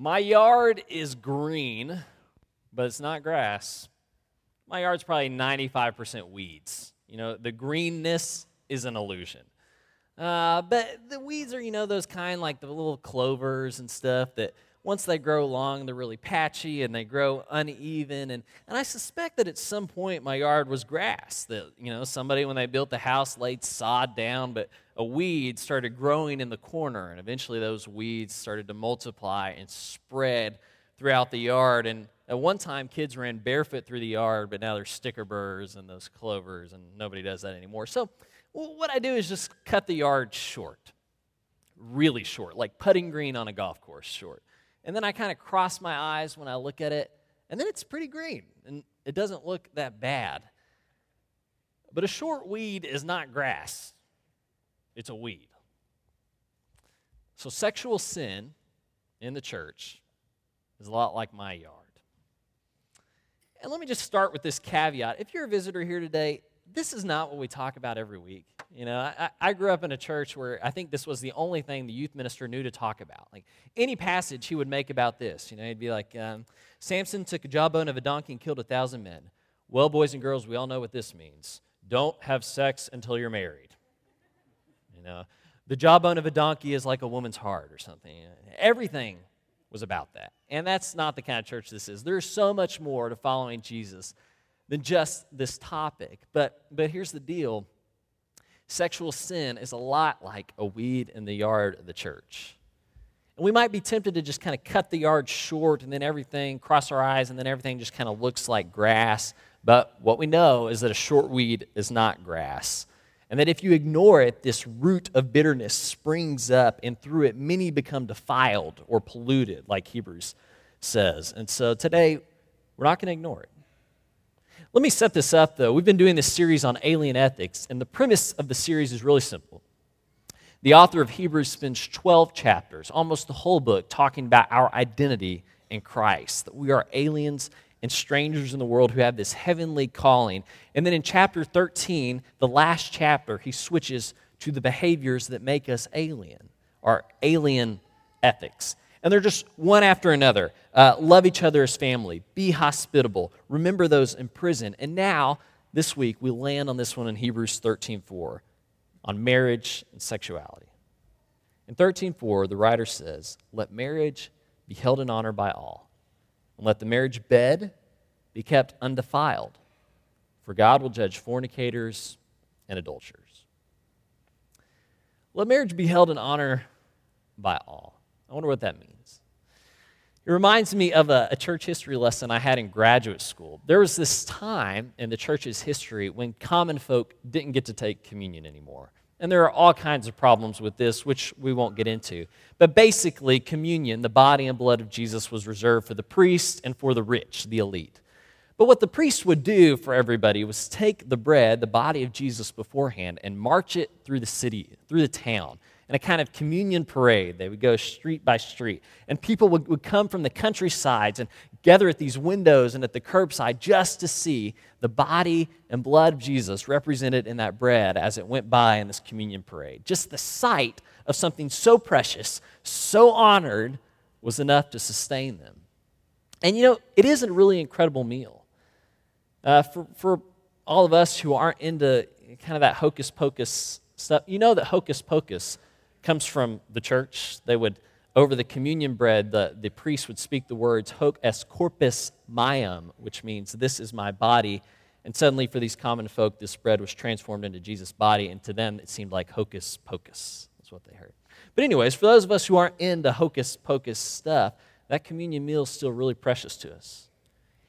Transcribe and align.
My 0.00 0.18
yard 0.18 0.84
is 0.88 1.16
green, 1.16 2.04
but 2.72 2.86
it's 2.86 3.00
not 3.00 3.24
grass. 3.24 3.88
My 4.68 4.82
yard's 4.82 5.02
probably 5.02 5.28
95% 5.28 6.30
weeds. 6.30 6.92
You 7.08 7.16
know, 7.16 7.36
the 7.36 7.50
greenness 7.50 8.46
is 8.68 8.84
an 8.84 8.94
illusion. 8.94 9.40
Uh, 10.16 10.62
but 10.62 11.00
the 11.10 11.18
weeds 11.18 11.52
are, 11.52 11.60
you 11.60 11.72
know, 11.72 11.84
those 11.84 12.06
kind 12.06 12.40
like 12.40 12.60
the 12.60 12.68
little 12.68 12.96
clovers 12.96 13.80
and 13.80 13.90
stuff 13.90 14.36
that 14.36 14.54
once 14.88 15.04
they 15.04 15.18
grow 15.18 15.44
long, 15.44 15.84
they're 15.84 15.94
really 15.94 16.16
patchy 16.16 16.82
and 16.82 16.94
they 16.94 17.04
grow 17.04 17.44
uneven. 17.50 18.30
And, 18.30 18.42
and 18.66 18.78
I 18.78 18.82
suspect 18.82 19.36
that 19.36 19.46
at 19.46 19.58
some 19.58 19.86
point 19.86 20.24
my 20.24 20.36
yard 20.36 20.66
was 20.66 20.82
grass. 20.82 21.44
That, 21.50 21.72
you 21.78 21.90
know, 21.90 22.04
somebody, 22.04 22.46
when 22.46 22.56
they 22.56 22.64
built 22.64 22.88
the 22.88 22.96
house, 22.96 23.36
laid 23.36 23.62
sod 23.62 24.16
down, 24.16 24.54
but 24.54 24.70
a 24.96 25.04
weed 25.04 25.58
started 25.58 25.98
growing 25.98 26.40
in 26.40 26.48
the 26.48 26.56
corner. 26.56 27.10
And 27.10 27.20
eventually 27.20 27.60
those 27.60 27.86
weeds 27.86 28.34
started 28.34 28.66
to 28.68 28.72
multiply 28.72 29.50
and 29.50 29.68
spread 29.68 30.58
throughout 30.98 31.30
the 31.30 31.38
yard. 31.38 31.86
And 31.86 32.08
at 32.26 32.38
one 32.38 32.56
time, 32.56 32.88
kids 32.88 33.14
ran 33.14 33.36
barefoot 33.36 33.84
through 33.84 34.00
the 34.00 34.06
yard, 34.06 34.48
but 34.48 34.62
now 34.62 34.74
there's 34.74 34.90
sticker 34.90 35.26
burrs 35.26 35.76
and 35.76 35.86
those 35.86 36.08
clovers, 36.08 36.72
and 36.72 36.82
nobody 36.96 37.20
does 37.20 37.42
that 37.42 37.54
anymore. 37.54 37.86
So, 37.86 38.08
well, 38.54 38.74
what 38.74 38.90
I 38.90 39.00
do 39.00 39.16
is 39.16 39.28
just 39.28 39.50
cut 39.66 39.86
the 39.86 39.96
yard 39.96 40.32
short, 40.32 40.94
really 41.76 42.24
short, 42.24 42.56
like 42.56 42.78
putting 42.78 43.10
green 43.10 43.36
on 43.36 43.48
a 43.48 43.52
golf 43.52 43.82
course 43.82 44.06
short. 44.06 44.42
And 44.88 44.96
then 44.96 45.04
I 45.04 45.12
kind 45.12 45.30
of 45.30 45.38
cross 45.38 45.82
my 45.82 45.94
eyes 45.94 46.38
when 46.38 46.48
I 46.48 46.56
look 46.56 46.80
at 46.80 46.92
it, 46.92 47.10
and 47.50 47.60
then 47.60 47.66
it's 47.66 47.84
pretty 47.84 48.06
green, 48.06 48.44
and 48.64 48.82
it 49.04 49.14
doesn't 49.14 49.44
look 49.44 49.68
that 49.74 50.00
bad. 50.00 50.44
But 51.92 52.04
a 52.04 52.06
short 52.06 52.48
weed 52.48 52.86
is 52.86 53.04
not 53.04 53.30
grass, 53.30 53.92
it's 54.96 55.10
a 55.10 55.14
weed. 55.14 55.48
So, 57.36 57.50
sexual 57.50 57.98
sin 57.98 58.54
in 59.20 59.34
the 59.34 59.42
church 59.42 60.00
is 60.80 60.86
a 60.86 60.90
lot 60.90 61.14
like 61.14 61.34
my 61.34 61.52
yard. 61.52 61.74
And 63.62 63.70
let 63.70 63.80
me 63.80 63.86
just 63.86 64.00
start 64.00 64.32
with 64.32 64.42
this 64.42 64.58
caveat. 64.58 65.20
If 65.20 65.34
you're 65.34 65.44
a 65.44 65.48
visitor 65.48 65.84
here 65.84 66.00
today, 66.00 66.40
this 66.74 66.92
is 66.92 67.04
not 67.04 67.30
what 67.30 67.38
we 67.38 67.48
talk 67.48 67.76
about 67.76 67.98
every 67.98 68.18
week. 68.18 68.46
You 68.74 68.84
know, 68.84 68.98
I, 68.98 69.30
I, 69.40 69.52
grew 69.54 69.72
up 69.72 69.82
in 69.82 69.92
a 69.92 69.96
church 69.96 70.36
where 70.36 70.60
I 70.62 70.70
think 70.70 70.90
this 70.90 71.06
was 71.06 71.20
the 71.20 71.32
only 71.32 71.62
thing 71.62 71.86
the 71.86 71.92
youth 71.92 72.14
minister 72.14 72.46
knew 72.46 72.62
to 72.62 72.70
talk 72.70 73.00
about. 73.00 73.28
Like 73.32 73.44
any 73.76 73.96
passage 73.96 74.46
he 74.46 74.54
would 74.54 74.68
make 74.68 74.90
about 74.90 75.18
this, 75.18 75.50
you 75.50 75.56
know, 75.56 75.64
he'd 75.64 75.78
be 75.78 75.90
like, 75.90 76.14
um, 76.16 76.44
Samson 76.78 77.24
took 77.24 77.44
a 77.44 77.48
jawbone 77.48 77.88
of 77.88 77.96
a 77.96 78.00
donkey 78.00 78.34
and 78.34 78.40
killed 78.40 78.58
a 78.58 78.64
thousand 78.64 79.02
men. 79.02 79.22
Well, 79.68 79.88
boys 79.88 80.12
and 80.12 80.22
girls, 80.22 80.46
we 80.46 80.56
all 80.56 80.66
know 80.66 80.80
what 80.80 80.92
this 80.92 81.14
means. 81.14 81.60
Don't 81.86 82.16
have 82.22 82.44
sex 82.44 82.90
until 82.92 83.18
you're 83.18 83.30
married. 83.30 83.74
You 84.96 85.02
know, 85.02 85.24
the 85.66 85.76
jawbone 85.76 86.18
of 86.18 86.26
a 86.26 86.30
donkey 86.30 86.74
is 86.74 86.84
like 86.84 87.02
a 87.02 87.08
woman's 87.08 87.36
heart 87.36 87.72
or 87.72 87.78
something. 87.78 88.12
Everything 88.58 89.18
was 89.70 89.82
about 89.82 90.14
that. 90.14 90.32
And 90.50 90.66
that's 90.66 90.94
not 90.94 91.16
the 91.16 91.22
kind 91.22 91.38
of 91.38 91.44
church 91.44 91.70
this 91.70 91.88
is. 91.88 92.02
There's 92.02 92.28
so 92.28 92.54
much 92.54 92.80
more 92.80 93.08
to 93.08 93.16
following 93.16 93.60
Jesus 93.60 94.14
than 94.68 94.82
just 94.82 95.26
this 95.32 95.58
topic. 95.58 96.20
But, 96.32 96.66
but 96.70 96.90
here's 96.90 97.12
the 97.12 97.20
deal 97.20 97.66
sexual 98.66 99.12
sin 99.12 99.56
is 99.56 99.72
a 99.72 99.76
lot 99.76 100.22
like 100.22 100.52
a 100.58 100.64
weed 100.64 101.10
in 101.14 101.24
the 101.24 101.34
yard 101.34 101.78
of 101.78 101.86
the 101.86 101.92
church. 101.92 102.56
And 103.38 103.44
we 103.44 103.52
might 103.52 103.72
be 103.72 103.80
tempted 103.80 104.14
to 104.14 104.22
just 104.22 104.40
kind 104.40 104.54
of 104.54 104.64
cut 104.64 104.90
the 104.90 104.98
yard 104.98 105.28
short 105.28 105.82
and 105.82 105.92
then 105.92 106.02
everything, 106.02 106.58
cross 106.58 106.92
our 106.92 107.02
eyes, 107.02 107.30
and 107.30 107.38
then 107.38 107.46
everything 107.46 107.78
just 107.78 107.92
kind 107.92 108.08
of 108.08 108.20
looks 108.20 108.48
like 108.48 108.72
grass. 108.72 109.32
But 109.64 109.96
what 110.00 110.18
we 110.18 110.26
know 110.26 110.68
is 110.68 110.80
that 110.80 110.90
a 110.90 110.94
short 110.94 111.30
weed 111.30 111.66
is 111.74 111.90
not 111.90 112.24
grass. 112.24 112.86
And 113.30 113.38
that 113.38 113.48
if 113.48 113.62
you 113.62 113.72
ignore 113.72 114.22
it, 114.22 114.42
this 114.42 114.66
root 114.66 115.10
of 115.14 115.32
bitterness 115.32 115.74
springs 115.74 116.50
up, 116.50 116.80
and 116.82 117.00
through 117.00 117.26
it, 117.26 117.36
many 117.36 117.70
become 117.70 118.06
defiled 118.06 118.82
or 118.86 119.00
polluted, 119.00 119.68
like 119.68 119.86
Hebrews 119.86 120.34
says. 120.80 121.32
And 121.36 121.48
so 121.48 121.74
today, 121.74 122.20
we're 122.76 122.86
not 122.86 122.98
going 122.98 123.06
to 123.06 123.12
ignore 123.12 123.42
it. 123.42 123.50
Let 124.78 124.82
me 124.82 124.90
set 124.90 125.12
this 125.12 125.34
up, 125.34 125.56
though. 125.56 125.72
We've 125.72 125.84
been 125.84 125.96
doing 125.96 126.14
this 126.14 126.32
series 126.32 126.64
on 126.64 126.78
alien 126.84 127.16
ethics, 127.16 127.66
and 127.68 127.80
the 127.80 127.84
premise 127.84 128.30
of 128.34 128.46
the 128.46 128.54
series 128.54 128.92
is 128.92 129.02
really 129.02 129.20
simple. 129.20 129.60
The 130.62 130.74
author 130.74 131.00
of 131.00 131.10
Hebrews 131.10 131.48
spends 131.48 131.88
12 131.88 132.32
chapters, 132.32 132.88
almost 132.88 133.26
the 133.26 133.32
whole 133.32 133.58
book, 133.58 133.86
talking 133.88 134.26
about 134.26 134.46
our 134.52 134.72
identity 134.72 135.42
in 135.68 135.80
Christ, 135.80 136.44
that 136.44 136.54
we 136.54 136.70
are 136.70 136.86
aliens 136.92 137.50
and 137.82 137.90
strangers 137.90 138.52
in 138.52 138.60
the 138.60 138.64
world 138.64 138.92
who 138.92 139.00
have 139.00 139.16
this 139.16 139.32
heavenly 139.32 139.88
calling. 139.88 140.44
And 140.76 140.86
then 140.86 140.94
in 140.94 141.02
chapter 141.02 141.42
13, 141.42 142.22
the 142.38 142.46
last 142.46 142.92
chapter, 142.92 143.38
he 143.38 143.50
switches 143.50 144.14
to 144.38 144.52
the 144.52 144.60
behaviors 144.60 145.26
that 145.26 145.42
make 145.42 145.68
us 145.68 145.88
alien, 145.92 146.50
our 146.84 147.04
alien 147.20 147.80
ethics. 148.22 148.76
And 149.02 149.12
they're 149.12 149.20
just 149.20 149.46
one 149.56 149.82
after 149.82 150.10
another. 150.10 150.52
Uh, 150.74 150.96
love 150.98 151.26
each 151.26 151.42
other 151.42 151.62
as 151.62 151.76
family, 151.76 152.22
be 152.34 152.50
hospitable, 152.50 153.32
remember 153.48 153.88
those 153.88 154.14
in 154.14 154.28
prison. 154.28 154.74
And 154.78 154.94
now, 154.94 155.38
this 155.72 155.96
week, 155.96 156.16
we 156.20 156.30
land 156.30 156.68
on 156.68 156.76
this 156.76 156.96
one 156.96 157.08
in 157.08 157.16
Hebrews 157.16 157.58
13 157.58 158.00
4 158.00 158.42
on 159.04 159.24
marriage 159.24 159.84
and 159.92 160.02
sexuality. 160.02 160.66
In 161.68 161.74
13:4, 161.74 162.46
the 162.46 162.56
writer 162.56 162.86
says, 162.86 163.36
"Let 163.52 163.70
marriage 163.70 164.32
be 164.66 164.74
held 164.74 165.00
in 165.00 165.10
honor 165.10 165.32
by 165.32 165.50
all, 165.50 165.90
and 166.56 166.66
let 166.66 166.78
the 166.78 166.86
marriage 166.86 167.28
bed 167.28 167.74
be 168.32 168.42
kept 168.42 168.74
undefiled, 168.80 169.58
for 170.42 170.54
God 170.54 170.82
will 170.82 170.90
judge 170.90 171.18
fornicators 171.18 172.16
and 172.68 172.78
adulterers." 172.78 173.44
Let 175.34 175.46
marriage 175.46 175.76
be 175.76 175.86
held 175.86 176.10
in 176.10 176.18
honor 176.18 176.66
by 177.36 177.58
all. 177.66 177.97
I 178.28 178.34
wonder 178.34 178.48
what 178.48 178.60
that 178.60 178.78
means. 178.78 179.20
It 180.26 180.32
reminds 180.32 180.74
me 180.74 180.92
of 180.92 181.08
a, 181.08 181.28
a, 181.30 181.36
church 181.36 181.64
history 181.64 181.96
lesson 181.96 182.30
I 182.30 182.38
had 182.38 182.58
in 182.58 182.68
graduate 182.68 183.22
school. 183.22 183.62
There 183.64 183.80
was 183.80 183.96
this 183.96 184.26
time 184.26 184.92
in 184.98 185.08
the 185.08 185.16
church's 185.16 185.62
history 185.62 186.10
when 186.10 186.34
common 186.34 186.78
folk 186.78 187.14
didn't 187.28 187.52
get 187.52 187.64
to 187.66 187.72
take 187.72 188.04
communion 188.04 188.44
anymore. 188.44 188.92
And 189.20 189.32
there 189.32 189.42
are 189.44 189.50
all 189.50 189.72
kinds 189.72 190.06
of 190.06 190.18
problems 190.18 190.60
with 190.60 190.76
this, 190.76 191.06
which 191.06 191.32
we 191.38 191.54
won't 191.54 191.76
get 191.76 191.86
into. 191.86 192.26
But 192.58 192.74
basically, 192.74 193.40
communion, 193.40 194.02
the 194.02 194.10
body 194.10 194.46
and 194.46 194.58
blood 194.58 194.82
of 194.82 194.90
Jesus, 194.90 195.32
was 195.32 195.46
reserved 195.46 195.86
for 195.86 195.94
the 195.94 196.02
priests 196.02 196.60
and 196.62 196.76
for 196.76 196.92
the 196.92 197.02
rich, 197.02 197.46
the 197.48 197.58
elite. 197.58 198.00
But 198.58 198.66
what 198.66 198.80
the 198.80 198.86
priest 198.86 199.24
would 199.24 199.42
do 199.42 199.78
for 199.78 199.94
everybody 199.94 200.44
was 200.44 200.68
take 200.68 201.08
the 201.08 201.16
bread, 201.16 201.60
the 201.60 201.66
body 201.66 202.02
of 202.02 202.12
Jesus 202.12 202.52
beforehand, 202.52 203.18
and 203.24 203.40
march 203.40 203.76
it 203.76 203.90
through 204.04 204.20
the 204.20 204.26
city, 204.26 204.76
through 204.88 205.00
the 205.00 205.08
town 205.08 205.58
in 205.88 205.94
a 205.94 205.98
kind 205.98 206.20
of 206.20 206.32
communion 206.32 206.84
parade. 206.84 207.38
They 207.38 207.48
would 207.48 207.60
go 207.60 207.76
street 207.76 208.24
by 208.24 208.36
street. 208.36 208.82
And 209.08 209.20
people 209.20 209.48
would, 209.48 209.68
would 209.68 209.82
come 209.82 210.08
from 210.08 210.22
the 210.22 210.30
countrysides 210.30 211.18
and 211.18 211.28
gather 211.62 211.88
at 211.88 211.98
these 211.98 212.18
windows 212.18 212.74
and 212.74 212.84
at 212.84 212.92
the 212.92 213.00
curbside 213.00 213.58
just 213.58 214.00
to 214.00 214.08
see 214.08 214.54
the 214.80 214.88
body 214.88 215.48
and 215.70 215.82
blood 215.82 216.14
of 216.14 216.18
Jesus 216.18 216.68
represented 216.68 217.26
in 217.26 217.38
that 217.38 217.58
bread 217.58 217.96
as 217.96 218.18
it 218.18 218.26
went 218.26 218.50
by 218.50 218.76
in 218.76 218.86
this 218.86 219.00
communion 219.00 219.42
parade. 219.42 219.84
Just 219.84 220.10
the 220.10 220.18
sight 220.18 220.82
of 221.06 221.16
something 221.16 221.48
so 221.48 221.78
precious, 221.78 222.42
so 222.62 223.10
honored, 223.10 223.78
was 224.20 224.38
enough 224.38 224.68
to 224.70 224.78
sustain 224.78 225.38
them. 225.38 225.60
And 226.42 226.56
you 226.56 226.64
know, 226.64 226.78
it 226.96 227.04
is 227.04 227.22
a 227.22 227.32
really 227.32 227.60
incredible 227.60 228.04
meal. 228.04 228.44
Uh, 229.42 229.62
for, 229.62 229.86
for 229.96 230.20
all 230.66 230.84
of 230.84 230.92
us 230.92 231.18
who 231.18 231.32
aren't 231.32 231.60
into 231.60 232.06
kind 232.42 232.54
of 232.54 232.60
that 232.60 232.74
hocus 232.74 233.10
pocus 233.10 233.80
stuff, 233.96 234.22
you 234.26 234.38
know 234.38 234.54
that 234.54 234.66
hocus 234.66 235.00
pocus 235.00 235.56
comes 236.08 236.24
from 236.24 236.58
the 236.72 236.80
church. 236.80 237.36
They 237.44 237.54
would, 237.54 237.78
over 238.16 238.34
the 238.34 238.42
communion 238.42 238.94
bread, 238.94 239.30
the, 239.30 239.54
the 239.60 239.68
priest 239.68 240.08
would 240.08 240.18
speak 240.18 240.48
the 240.48 240.54
words, 240.54 240.92
hoc 240.92 241.18
est 241.22 241.50
corpus 241.50 242.12
meum, 242.26 242.92
which 242.96 243.22
means, 243.24 243.52
this 243.52 243.78
is 243.78 243.92
my 243.92 244.10
body. 244.10 244.62
And 245.04 245.14
suddenly, 245.14 245.46
for 245.46 245.60
these 245.60 245.76
common 245.76 246.08
folk, 246.08 246.38
this 246.38 246.56
bread 246.56 246.80
was 246.80 246.94
transformed 246.94 247.44
into 247.44 247.60
Jesus' 247.60 247.92
body, 247.92 248.28
and 248.28 248.42
to 248.44 248.54
them, 248.54 248.80
it 248.80 248.88
seemed 248.88 249.12
like 249.12 249.28
hocus 249.32 249.76
pocus. 249.84 250.48
That's 250.58 250.72
what 250.72 250.82
they 250.84 250.96
heard. 250.96 251.12
But, 251.54 251.64
anyways, 251.64 251.94
for 251.94 252.06
those 252.06 252.24
of 252.24 252.32
us 252.32 252.46
who 252.46 252.56
aren't 252.56 252.80
into 252.80 253.12
hocus 253.12 253.58
pocus 253.58 253.98
stuff, 253.98 254.54
that 254.88 255.04
communion 255.04 255.44
meal 255.44 255.64
is 255.64 255.68
still 255.68 255.92
really 255.92 256.14
precious 256.14 256.56
to 256.58 256.74
us. 256.74 257.07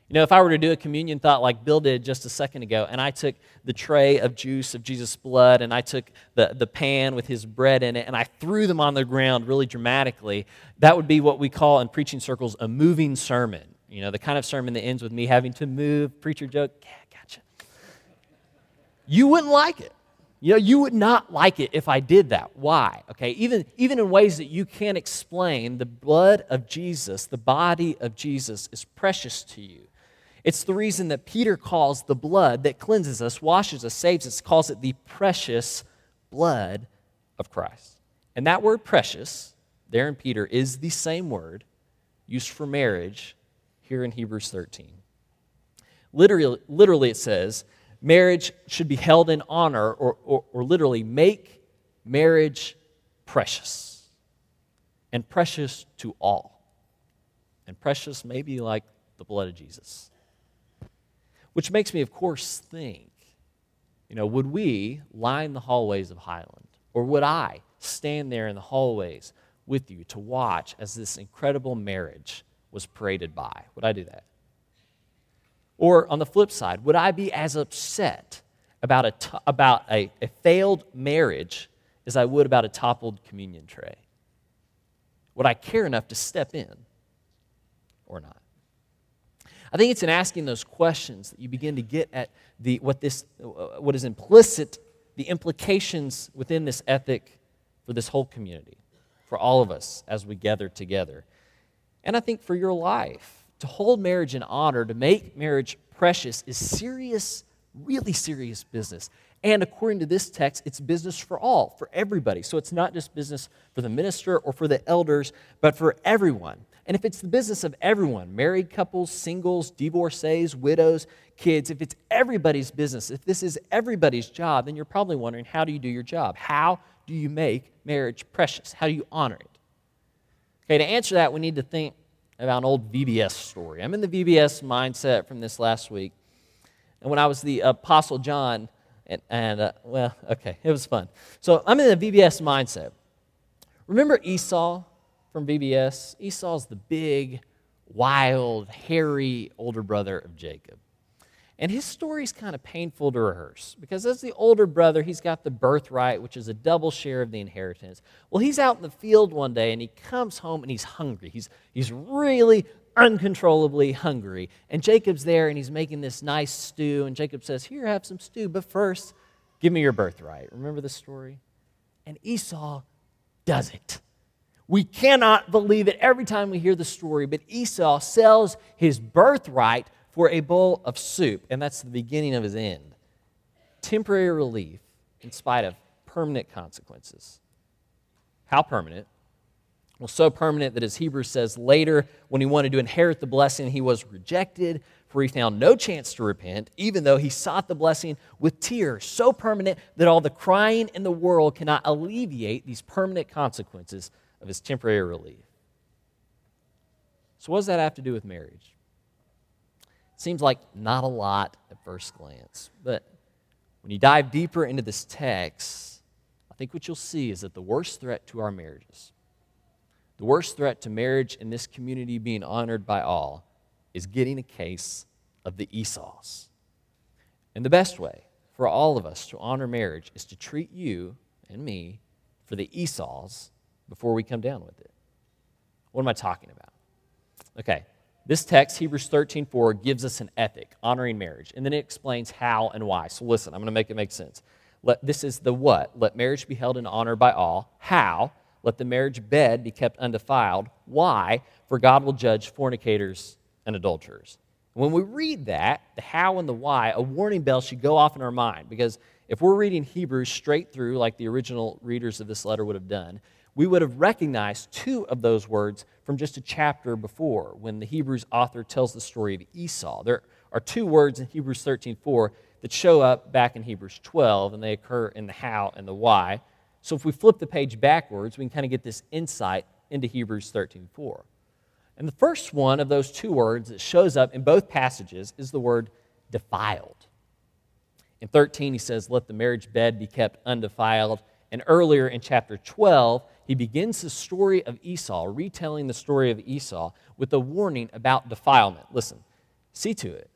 You 0.10 0.16
know, 0.16 0.24
if 0.24 0.32
I 0.32 0.42
were 0.42 0.50
to 0.50 0.58
do 0.58 0.72
a 0.72 0.76
communion 0.76 1.20
thought 1.20 1.44
like 1.44 1.64
Bill 1.64 1.80
did 1.80 2.04
just 2.04 2.26
a 2.26 2.30
second 2.30 2.64
ago, 2.64 2.88
and 2.90 3.00
I 3.00 3.12
took 3.12 3.36
the 3.64 3.74
tray 3.74 4.18
of 4.18 4.34
juice 4.34 4.74
of 4.74 4.82
Jesus' 4.82 5.16
blood, 5.16 5.62
and 5.62 5.72
I 5.72 5.82
took 5.82 6.10
the, 6.34 6.52
the 6.56 6.66
pan 6.66 7.14
with 7.14 7.28
his 7.28 7.46
bread 7.46 7.84
in 7.84 7.96
it, 7.96 8.08
and 8.08 8.16
I 8.16 8.24
threw 8.24 8.66
them 8.66 8.80
on 8.80 8.96
the 8.96 9.06
ground 9.06 9.48
really 9.48 9.68
dramatically, 9.68 10.48
that 10.80 10.98
would 10.98 11.08
be 11.08 11.22
what 11.22 11.38
we 11.38 11.48
call 11.48 11.80
in 11.80 11.90
preaching 11.90 12.20
circles 12.20 12.56
a 12.60 12.68
moving 12.68 13.16
sermon. 13.16 13.76
You 13.88 14.02
know, 14.02 14.10
the 14.10 14.18
kind 14.18 14.40
of 14.40 14.46
sermon 14.46 14.74
that 14.74 14.82
ends 14.82 15.04
with 15.04 15.12
me 15.12 15.28
having 15.28 15.54
to 15.54 15.68
move, 15.68 16.20
preacher 16.22 16.48
joke, 16.48 16.72
yeah, 16.82 16.90
gotcha. 17.12 17.42
You 19.06 19.28
wouldn't 19.28 19.54
like 19.54 19.80
it. 19.80 19.94
You 20.40 20.54
know, 20.54 20.58
you 20.58 20.80
would 20.80 20.94
not 20.94 21.32
like 21.32 21.60
it 21.60 21.70
if 21.74 21.88
I 21.88 22.00
did 22.00 22.30
that. 22.30 22.56
Why? 22.56 23.04
Okay, 23.12 23.32
even, 23.32 23.66
even 23.78 24.00
in 24.00 24.10
ways 24.10 24.38
that 24.38 24.46
you 24.46 24.66
can't 24.66 24.98
explain, 24.98 25.78
the 25.78 25.86
blood 25.86 26.46
of 26.50 26.68
Jesus, 26.68 27.28
the 27.28 27.38
body 27.38 27.96
of 28.00 28.16
Jesus, 28.16 28.70
is 28.72 28.86
precious 28.86 29.44
to 29.44 29.62
you. 29.62 29.82
It's 30.44 30.64
the 30.64 30.74
reason 30.74 31.10
that 31.10 31.26
Peter 31.26 31.58
calls 31.58 32.04
the 32.04 32.16
blood 32.16 32.64
that 32.64 32.80
cleanses 32.80 33.22
us, 33.22 33.42
washes 33.42 33.84
us, 33.84 33.94
saves 33.94 34.26
us, 34.26 34.42
calls 34.42 34.70
it 34.70 34.82
the 34.82 34.94
precious 35.06 35.84
blood 36.30 36.88
of 37.38 37.50
Christ. 37.50 38.00
And 38.36 38.48
that 38.48 38.62
word 38.62 38.84
precious, 38.84 39.54
there 39.90 40.08
in 40.08 40.16
Peter, 40.16 40.46
is 40.46 40.78
the 40.78 40.90
same 40.90 41.30
word 41.30 41.64
used 42.26 42.50
for 42.50 42.66
marriage 42.66 43.36
here 43.82 44.04
in 44.04 44.12
Hebrews 44.12 44.50
13. 44.50 44.92
Literally, 46.14 46.60
literally 46.68 47.10
it 47.10 47.18
says, 47.18 47.66
marriage 48.02 48.52
should 48.68 48.88
be 48.88 48.96
held 48.96 49.30
in 49.30 49.44
honor, 49.50 49.92
or, 49.92 50.18
or, 50.24 50.46
or 50.54 50.64
literally, 50.64 51.04
make 51.04 51.62
marriage 52.06 52.78
precious. 53.26 54.04
And 55.12 55.28
precious 55.28 55.86
to 55.98 56.16
all. 56.20 56.62
And 57.68 57.80
precious 57.80 58.24
maybe 58.24 58.60
like 58.60 58.84
the 59.18 59.26
blood 59.26 59.48
of 59.48 59.56
Jesus. 59.56 60.09
Which 61.54 61.72
makes 61.72 61.94
me, 61.94 62.02
of 62.02 62.12
course, 62.12 62.60
think 62.60 63.10
you 64.10 64.16
know, 64.16 64.26
would 64.26 64.48
we 64.48 65.02
line 65.14 65.54
the 65.54 65.60
hallways 65.60 66.12
of 66.12 66.18
Highland? 66.18 66.68
Or 66.94 67.04
would 67.04 67.24
I 67.24 67.62
stand 67.78 68.32
there 68.32 68.48
in 68.48 68.56
the 68.56 68.62
hallways 68.62 69.34
with 69.68 69.92
you 69.92 70.04
to 70.06 70.20
watch 70.20 70.76
as 70.80 70.96
this 70.96 71.18
incredible 71.18 71.76
marriage 71.76 72.44
was 72.72 72.88
paraded 72.88 73.36
by? 73.36 73.66
Would 73.76 73.86
I 73.86 73.94
do 73.94 74.04
that? 74.06 74.24
Or 75.78 76.08
on 76.12 76.20
the 76.20 76.26
flip 76.26 76.52
side, 76.52 76.84
would 76.84 76.96
I 76.96 77.12
be 77.12 77.32
as 77.32 77.56
upset 77.56 78.42
about 78.82 79.06
a, 79.06 79.12
t- 79.12 79.38
about 79.46 79.84
a, 79.90 80.12
a 80.22 80.28
failed 80.28 80.84
marriage 80.94 81.70
as 82.08 82.18
I 82.18 82.26
would 82.26 82.48
about 82.48 82.66
a 82.66 82.70
toppled 82.70 83.24
communion 83.24 83.68
tray? 83.68 83.96
Would 85.36 85.46
I 85.46 85.54
care 85.54 85.86
enough 85.86 86.08
to 86.08 86.16
step 86.16 86.56
in 86.56 86.76
or 88.08 88.20
not? 88.20 88.39
I 89.72 89.78
think 89.78 89.92
it's 89.92 90.04
in 90.04 90.10
asking 90.10 90.46
those 90.46 90.64
questions 90.64 91.32
that 91.32 91.40
you 91.40 91.48
begin 91.48 91.76
to 91.76 91.82
get 91.82 92.10
at 92.12 92.30
the, 92.60 92.78
what, 92.80 93.02
this, 93.02 93.26
uh, 93.44 93.80
what 93.80 93.96
is 93.96 94.04
implicit, 94.04 94.78
the 95.16 95.24
implications 95.24 96.30
within 96.34 96.66
this 96.66 96.82
ethic 96.88 97.40
for 97.86 97.94
this 97.94 98.08
whole 98.08 98.26
community, 98.26 98.78
for 99.28 99.38
all 99.38 99.62
of 99.62 99.72
us 99.72 100.04
as 100.08 100.26
we 100.26 100.36
gather 100.36 100.70
together. 100.70 101.26
And 102.04 102.16
I 102.16 102.20
think 102.20 102.42
for 102.42 102.56
your 102.56 102.74
life, 102.74 103.46
to 103.60 103.68
hold 103.68 104.00
marriage 104.00 104.36
in 104.36 104.44
honor, 104.44 104.86
to 104.86 104.94
make 104.94 105.36
marriage 105.38 105.78
precious, 105.96 106.44
is 106.48 106.58
serious, 106.58 107.44
really 107.74 108.14
serious 108.14 108.64
business. 108.64 109.10
And 109.44 109.64
according 109.64 110.00
to 110.00 110.06
this 110.06 110.30
text, 110.30 110.64
it's 110.66 110.80
business 110.80 111.18
for 111.18 111.40
all, 111.40 111.70
for 111.78 111.90
everybody. 111.94 112.42
So 112.42 112.58
it's 112.58 112.72
not 112.72 112.94
just 112.94 113.14
business 113.16 113.50
for 113.74 113.82
the 113.82 113.90
minister 113.90 114.38
or 114.38 114.52
for 114.52 114.68
the 114.68 114.88
elders, 114.88 115.32
but 115.62 115.78
for 115.78 115.96
everyone. 116.04 116.66
And 116.90 116.96
if 116.96 117.06
it's 117.06 117.22
the 117.22 117.28
business 117.28 117.64
of 117.64 117.76
everyone, 117.84 118.36
married 118.36 118.72
couples, 118.72 119.12
singles, 119.12 119.70
divorcees, 119.70 120.56
widows, 120.56 121.06
kids, 121.38 121.70
if 121.70 121.84
it's 121.84 121.96
everybody's 122.10 122.72
business, 122.72 123.12
if 123.12 123.24
this 123.24 123.44
is 123.44 123.60
everybody's 123.72 124.28
job, 124.28 124.66
then 124.66 124.76
you're 124.76 124.86
probably 124.86 125.16
wondering 125.16 125.46
how 125.46 125.64
do 125.64 125.72
you 125.72 125.78
do 125.78 125.88
your 125.88 126.02
job? 126.02 126.36
How 126.36 126.80
do 127.06 127.14
you 127.14 127.30
make 127.30 127.72
marriage 127.86 128.26
precious? 128.34 128.74
How 128.74 128.88
do 128.88 128.94
you 128.94 129.06
honor 129.12 129.38
it? 129.40 129.60
Okay, 130.66 130.80
to 130.80 130.84
answer 130.84 131.14
that, 131.14 131.32
we 131.32 131.40
need 131.40 131.58
to 131.58 131.62
think 131.62 131.94
about 132.40 132.58
an 132.58 132.66
old 132.66 132.92
VBS 132.92 133.34
story. 133.34 133.84
I'm 133.84 133.94
in 133.94 134.02
the 134.02 134.08
VBS 134.08 134.64
mindset 134.64 135.28
from 135.28 135.42
this 135.42 135.60
last 135.60 135.92
week. 135.92 136.12
And 137.02 137.12
when 137.12 137.20
I 137.20 137.28
was 137.28 137.44
the 137.44 137.60
Apostle 137.60 138.18
John, 138.18 138.68
and, 139.06 139.22
and 139.30 139.62
uh, 139.62 139.72
well, 139.84 140.16
okay, 140.28 140.58
it 140.64 140.72
was 140.72 140.88
fun. 140.88 141.08
So 141.40 141.62
I'm 141.68 141.80
in 141.80 142.00
the 142.00 142.12
VBS 142.12 142.42
mindset. 142.42 142.94
Remember 143.86 144.20
Esau? 144.24 144.86
From 145.32 145.46
VBS. 145.46 146.16
Esau's 146.20 146.68
the 146.68 146.76
big, 146.76 147.42
wild, 147.88 148.70
hairy 148.70 149.52
older 149.58 149.84
brother 149.84 150.20
of 150.20 150.36
Jacob. 150.36 150.80
And 151.62 151.70
his 151.70 151.84
story 151.84 152.24
is 152.24 152.32
kind 152.32 152.56
of 152.56 152.64
painful 152.64 153.12
to 153.12 153.20
rehearse 153.20 153.76
because 153.78 154.06
as 154.06 154.22
the 154.22 154.32
older 154.34 154.66
brother, 154.66 155.04
he's 155.04 155.20
got 155.20 155.44
the 155.44 155.52
birthright, 155.52 156.22
which 156.22 156.38
is 156.38 156.48
a 156.48 156.54
double 156.54 156.90
share 156.90 157.22
of 157.22 157.32
the 157.32 157.42
inheritance. 157.42 158.02
Well, 158.32 158.40
he's 158.40 158.60
out 158.60 158.78
in 158.78 158.82
the 158.82 158.90
field 158.90 159.34
one 159.34 159.54
day 159.54 159.74
and 159.74 159.82
he 159.82 159.88
comes 159.90 160.38
home 160.38 160.64
and 160.64 160.72
he's 160.72 160.84
hungry. 160.84 161.30
He's, 161.30 161.50
he's 161.74 161.92
really 161.92 162.66
uncontrollably 162.96 163.92
hungry. 163.92 164.50
And 164.70 164.82
Jacob's 164.82 165.26
there 165.26 165.50
and 165.50 165.58
he's 165.58 165.70
making 165.70 166.00
this 166.00 166.24
nice 166.24 166.52
stew. 166.52 167.04
And 167.06 167.14
Jacob 167.14 167.44
says, 167.44 167.66
Here, 167.66 167.86
have 167.86 168.06
some 168.06 168.20
stew, 168.20 168.48
but 168.48 168.64
first, 168.64 169.14
give 169.60 169.74
me 169.74 169.82
your 169.82 169.92
birthright. 169.92 170.54
Remember 170.54 170.80
the 170.80 170.88
story? 170.88 171.40
And 172.06 172.18
Esau 172.24 172.84
does 173.44 173.72
it. 173.72 174.00
We 174.70 174.84
cannot 174.84 175.50
believe 175.50 175.88
it 175.88 175.98
every 176.00 176.26
time 176.26 176.52
we 176.52 176.60
hear 176.60 176.76
the 176.76 176.86
story, 176.86 177.26
but 177.26 177.42
Esau 177.48 177.98
sells 177.98 178.56
his 178.78 179.00
birthright 179.00 179.88
for 180.12 180.30
a 180.30 180.42
bowl 180.42 180.84
of 180.86 180.96
soup, 180.96 181.44
and 181.50 181.60
that's 181.60 181.82
the 181.82 181.90
beginning 181.90 182.36
of 182.36 182.44
his 182.44 182.56
end. 182.56 182.94
Temporary 183.82 184.30
relief 184.30 184.80
in 185.22 185.32
spite 185.32 185.66
of 185.66 185.74
permanent 186.06 186.54
consequences. 186.54 187.40
How 188.46 188.62
permanent? 188.62 189.08
Well, 189.98 190.08
so 190.08 190.30
permanent 190.30 190.76
that 190.76 190.84
as 190.84 190.98
Hebrews 190.98 191.32
says 191.32 191.58
later, 191.58 192.08
when 192.28 192.40
he 192.40 192.46
wanted 192.46 192.72
to 192.74 192.78
inherit 192.78 193.20
the 193.20 193.28
blessing, 193.28 193.72
he 193.72 193.82
was 193.82 194.06
rejected, 194.06 194.84
for 195.08 195.24
he 195.24 195.28
found 195.28 195.60
no 195.60 195.76
chance 195.76 196.14
to 196.14 196.24
repent, 196.24 196.70
even 196.78 197.04
though 197.04 197.18
he 197.18 197.30
sought 197.30 197.68
the 197.68 197.76
blessing 197.76 198.18
with 198.38 198.60
tears. 198.60 199.04
So 199.04 199.34
permanent 199.34 199.80
that 199.98 200.08
all 200.08 200.22
the 200.22 200.30
crying 200.30 200.92
in 200.94 201.02
the 201.02 201.12
world 201.12 201.56
cannot 201.56 201.82
alleviate 201.86 202.68
these 202.68 202.84
permanent 202.84 203.30
consequences 203.30 204.12
of 204.42 204.48
his 204.48 204.60
temporary 204.60 205.02
relief. 205.02 205.46
So, 207.40 207.52
what 207.52 207.60
does 207.60 207.68
that 207.68 207.80
have 207.80 207.96
to 207.96 208.02
do 208.02 208.14
with 208.14 208.26
marriage? 208.26 208.76
Seems 210.18 210.42
like 210.42 210.60
not 210.76 211.04
a 211.04 211.08
lot 211.08 211.56
at 211.72 211.84
first 211.84 212.18
glance, 212.18 212.70
but 212.84 213.04
when 213.82 213.92
you 213.92 213.98
dive 213.98 214.32
deeper 214.32 214.66
into 214.66 214.82
this 214.82 215.06
text, 215.06 216.02
I 216.52 216.56
think 216.56 216.74
what 216.74 216.88
you'll 216.88 216.96
see 216.96 217.32
is 217.32 217.42
that 217.42 217.54
the 217.54 217.62
worst 217.62 218.02
threat 218.02 218.28
to 218.28 218.42
our 218.42 218.52
marriages, 218.52 219.14
the 220.18 220.26
worst 220.26 220.58
threat 220.58 220.82
to 220.82 220.90
marriage 220.90 221.36
in 221.36 221.50
this 221.50 221.66
community 221.68 222.18
being 222.18 222.44
honored 222.44 222.86
by 222.86 223.02
all, 223.02 223.46
is 223.94 224.06
getting 224.06 224.38
a 224.38 224.44
case 224.44 225.06
of 225.46 225.56
the 225.56 225.70
Esau's. 225.72 226.50
And 227.56 227.64
the 227.64 227.70
best 227.70 228.00
way 228.00 228.26
for 228.56 228.68
all 228.68 228.98
of 228.98 229.06
us 229.06 229.28
to 229.28 229.40
honor 229.40 229.68
marriage 229.68 230.12
is 230.14 230.26
to 230.26 230.36
treat 230.36 230.72
you 230.74 231.16
and 231.50 231.64
me 231.64 232.02
for 232.46 232.58
the 232.58 232.70
Esau's 232.74 233.52
before 233.90 234.14
we 234.14 234.24
come 234.24 234.42
down 234.42 234.62
with 234.62 234.80
it. 234.80 234.92
What 235.92 236.04
am 236.04 236.08
I 236.08 236.14
talking 236.14 236.50
about? 236.52 236.72
Okay, 237.60 237.86
this 238.26 238.46
text, 238.46 238.78
Hebrews 238.78 239.08
13 239.08 239.46
4, 239.46 239.74
gives 239.74 240.06
us 240.06 240.22
an 240.22 240.30
ethic, 240.38 240.72
honoring 240.84 241.18
marriage, 241.18 241.52
and 241.56 241.66
then 241.66 241.74
it 241.74 241.80
explains 241.80 242.32
how 242.32 242.70
and 242.70 242.86
why. 242.86 243.08
So 243.08 243.26
listen, 243.26 243.54
I'm 243.54 243.60
going 243.60 243.66
to 243.66 243.72
make 243.72 243.90
it 243.90 243.96
make 243.96 244.12
sense. 244.12 244.44
Let, 244.84 245.04
this 245.06 245.24
is 245.24 245.40
the 245.40 245.54
what. 245.54 245.98
Let 246.00 246.16
marriage 246.16 246.48
be 246.48 246.56
held 246.56 246.78
in 246.78 246.86
honor 246.86 247.16
by 247.16 247.32
all. 247.32 247.76
How? 247.80 248.32
Let 248.64 248.78
the 248.78 248.86
marriage 248.86 249.28
bed 249.28 249.64
be 249.64 249.72
kept 249.72 249.98
undefiled. 249.98 250.68
Why? 250.86 251.42
For 251.68 251.80
God 251.80 252.04
will 252.04 252.14
judge 252.14 252.52
fornicators 252.54 253.38
and 253.66 253.76
adulterers. 253.76 254.38
When 254.74 254.92
we 254.92 255.02
read 255.02 255.48
that, 255.48 255.82
the 255.96 256.02
how 256.02 256.40
and 256.40 256.48
the 256.48 256.54
why, 256.54 256.92
a 256.92 257.02
warning 257.02 257.42
bell 257.42 257.62
should 257.62 257.82
go 257.82 257.98
off 257.98 258.16
in 258.16 258.22
our 258.22 258.32
mind 258.32 258.70
because 258.70 259.00
if 259.28 259.42
we're 259.42 259.56
reading 259.56 259.84
Hebrews 259.84 260.30
straight 260.30 260.72
through, 260.72 260.98
like 260.98 261.18
the 261.18 261.28
original 261.28 261.80
readers 261.82 262.22
of 262.22 262.28
this 262.28 262.46
letter 262.46 262.64
would 262.64 262.76
have 262.76 262.88
done, 262.88 263.20
we 263.60 263.68
would 263.68 263.82
have 263.82 264.00
recognized 264.00 264.72
two 264.72 265.06
of 265.10 265.22
those 265.22 265.46
words 265.46 265.84
from 266.06 266.16
just 266.16 266.38
a 266.38 266.42
chapter 266.42 266.96
before 266.96 267.58
when 267.60 267.82
the 267.82 267.86
Hebrews 267.86 268.26
author 268.32 268.64
tells 268.64 268.94
the 268.94 269.02
story 269.02 269.36
of 269.36 269.42
Esau. 269.52 270.02
There 270.04 270.22
are 270.54 270.62
two 270.62 270.86
words 270.86 271.20
in 271.20 271.28
Hebrews 271.28 271.62
13:4 271.62 272.32
that 272.62 272.72
show 272.72 273.02
up 273.02 273.34
back 273.34 273.58
in 273.58 273.64
Hebrews 273.64 274.00
12 274.02 274.54
and 274.54 274.64
they 274.64 274.72
occur 274.72 275.10
in 275.10 275.28
the 275.28 275.34
how 275.34 275.74
and 275.76 275.86
the 275.86 275.94
why. 275.94 276.40
So 276.82 276.96
if 276.96 277.04
we 277.04 277.12
flip 277.12 277.38
the 277.38 277.48
page 277.48 277.82
backwards, 277.82 278.38
we 278.38 278.46
can 278.46 278.50
kind 278.50 278.66
of 278.66 278.70
get 278.70 278.82
this 278.82 279.04
insight 279.12 279.66
into 279.90 280.08
Hebrews 280.08 280.54
13:4. 280.54 281.26
And 281.98 282.08
the 282.08 282.14
first 282.14 282.54
one 282.54 282.80
of 282.80 282.88
those 282.88 283.12
two 283.12 283.34
words 283.34 283.68
that 283.68 283.82
shows 283.82 284.16
up 284.16 284.34
in 284.34 284.44
both 284.44 284.70
passages 284.70 285.34
is 285.38 285.52
the 285.52 285.60
word 285.60 285.90
defiled. 286.32 287.08
In 288.22 288.30
13, 288.30 288.72
he 288.72 288.80
says, 288.80 289.10
Let 289.10 289.28
the 289.28 289.34
marriage 289.34 289.72
bed 289.74 290.00
be 290.00 290.08
kept 290.08 290.40
undefiled. 290.46 291.22
And 291.52 291.64
earlier 291.66 292.08
in 292.08 292.22
chapter 292.22 292.58
12, 292.58 293.24
he 293.46 293.56
begins 293.56 294.02
the 294.02 294.10
story 294.10 294.64
of 294.66 294.78
Esau, 294.84 295.26
retelling 295.28 295.88
the 295.88 295.94
story 295.94 296.30
of 296.30 296.40
Esau 296.40 296.92
with 297.18 297.34
a 297.34 297.40
warning 297.40 297.90
about 297.92 298.30
defilement. 298.30 298.86
Listen, 298.92 299.24
see 299.74 299.94
to 299.96 300.14
it 300.14 300.30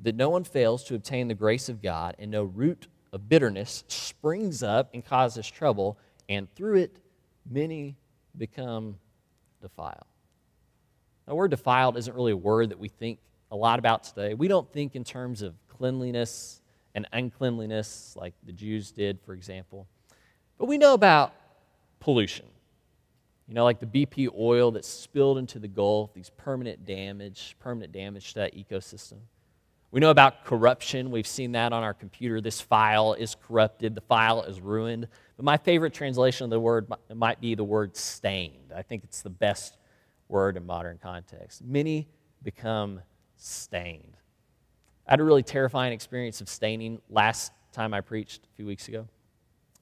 that 0.00 0.14
no 0.14 0.30
one 0.30 0.44
fails 0.44 0.84
to 0.84 0.94
obtain 0.94 1.28
the 1.28 1.34
grace 1.34 1.68
of 1.68 1.82
God, 1.82 2.16
and 2.18 2.30
no 2.30 2.44
root 2.44 2.86
of 3.12 3.28
bitterness 3.28 3.84
springs 3.88 4.62
up 4.62 4.90
and 4.92 5.04
causes 5.04 5.50
trouble, 5.50 5.98
and 6.28 6.52
through 6.54 6.76
it 6.76 6.96
many 7.50 7.96
become 8.36 8.96
defiled. 9.60 10.04
The 11.26 11.34
word 11.34 11.50
defiled 11.50 11.96
isn't 11.96 12.14
really 12.14 12.32
a 12.32 12.36
word 12.36 12.70
that 12.70 12.78
we 12.78 12.88
think 12.88 13.18
a 13.50 13.56
lot 13.56 13.78
about 13.78 14.04
today. 14.04 14.34
We 14.34 14.48
don't 14.48 14.70
think 14.72 14.94
in 14.94 15.04
terms 15.04 15.42
of 15.42 15.54
cleanliness 15.68 16.60
and 16.94 17.06
uncleanliness 17.12 18.14
like 18.16 18.34
the 18.44 18.52
Jews 18.52 18.90
did, 18.90 19.18
for 19.20 19.34
example. 19.34 19.86
But 20.58 20.66
we 20.66 20.78
know 20.78 20.94
about 20.94 21.34
pollution. 22.00 22.46
You 23.48 23.54
know, 23.54 23.64
like 23.64 23.78
the 23.78 23.86
BP 23.86 24.28
oil 24.36 24.72
that's 24.72 24.88
spilled 24.88 25.38
into 25.38 25.58
the 25.58 25.68
Gulf, 25.68 26.12
these 26.14 26.30
permanent 26.30 26.84
damage, 26.84 27.56
permanent 27.60 27.92
damage 27.92 28.32
to 28.32 28.40
that 28.40 28.56
ecosystem. 28.56 29.18
We 29.92 30.00
know 30.00 30.10
about 30.10 30.44
corruption. 30.44 31.10
We've 31.12 31.26
seen 31.26 31.52
that 31.52 31.72
on 31.72 31.82
our 31.82 31.94
computer. 31.94 32.40
This 32.40 32.60
file 32.60 33.14
is 33.14 33.36
corrupted, 33.46 33.94
the 33.94 34.00
file 34.00 34.42
is 34.42 34.60
ruined. 34.60 35.06
But 35.36 35.44
my 35.44 35.56
favorite 35.56 35.94
translation 35.94 36.44
of 36.44 36.50
the 36.50 36.58
word 36.58 36.92
might 37.14 37.40
be 37.40 37.54
the 37.54 37.64
word 37.64 37.96
stained. 37.96 38.72
I 38.74 38.82
think 38.82 39.04
it's 39.04 39.22
the 39.22 39.30
best 39.30 39.78
word 40.28 40.56
in 40.56 40.66
modern 40.66 40.98
context. 41.00 41.62
Many 41.62 42.08
become 42.42 43.00
stained. 43.36 44.16
I 45.06 45.12
had 45.12 45.20
a 45.20 45.24
really 45.24 45.44
terrifying 45.44 45.92
experience 45.92 46.40
of 46.40 46.48
staining 46.48 47.00
last 47.08 47.52
time 47.72 47.94
I 47.94 48.00
preached 48.00 48.42
a 48.52 48.56
few 48.56 48.66
weeks 48.66 48.88
ago. 48.88 49.06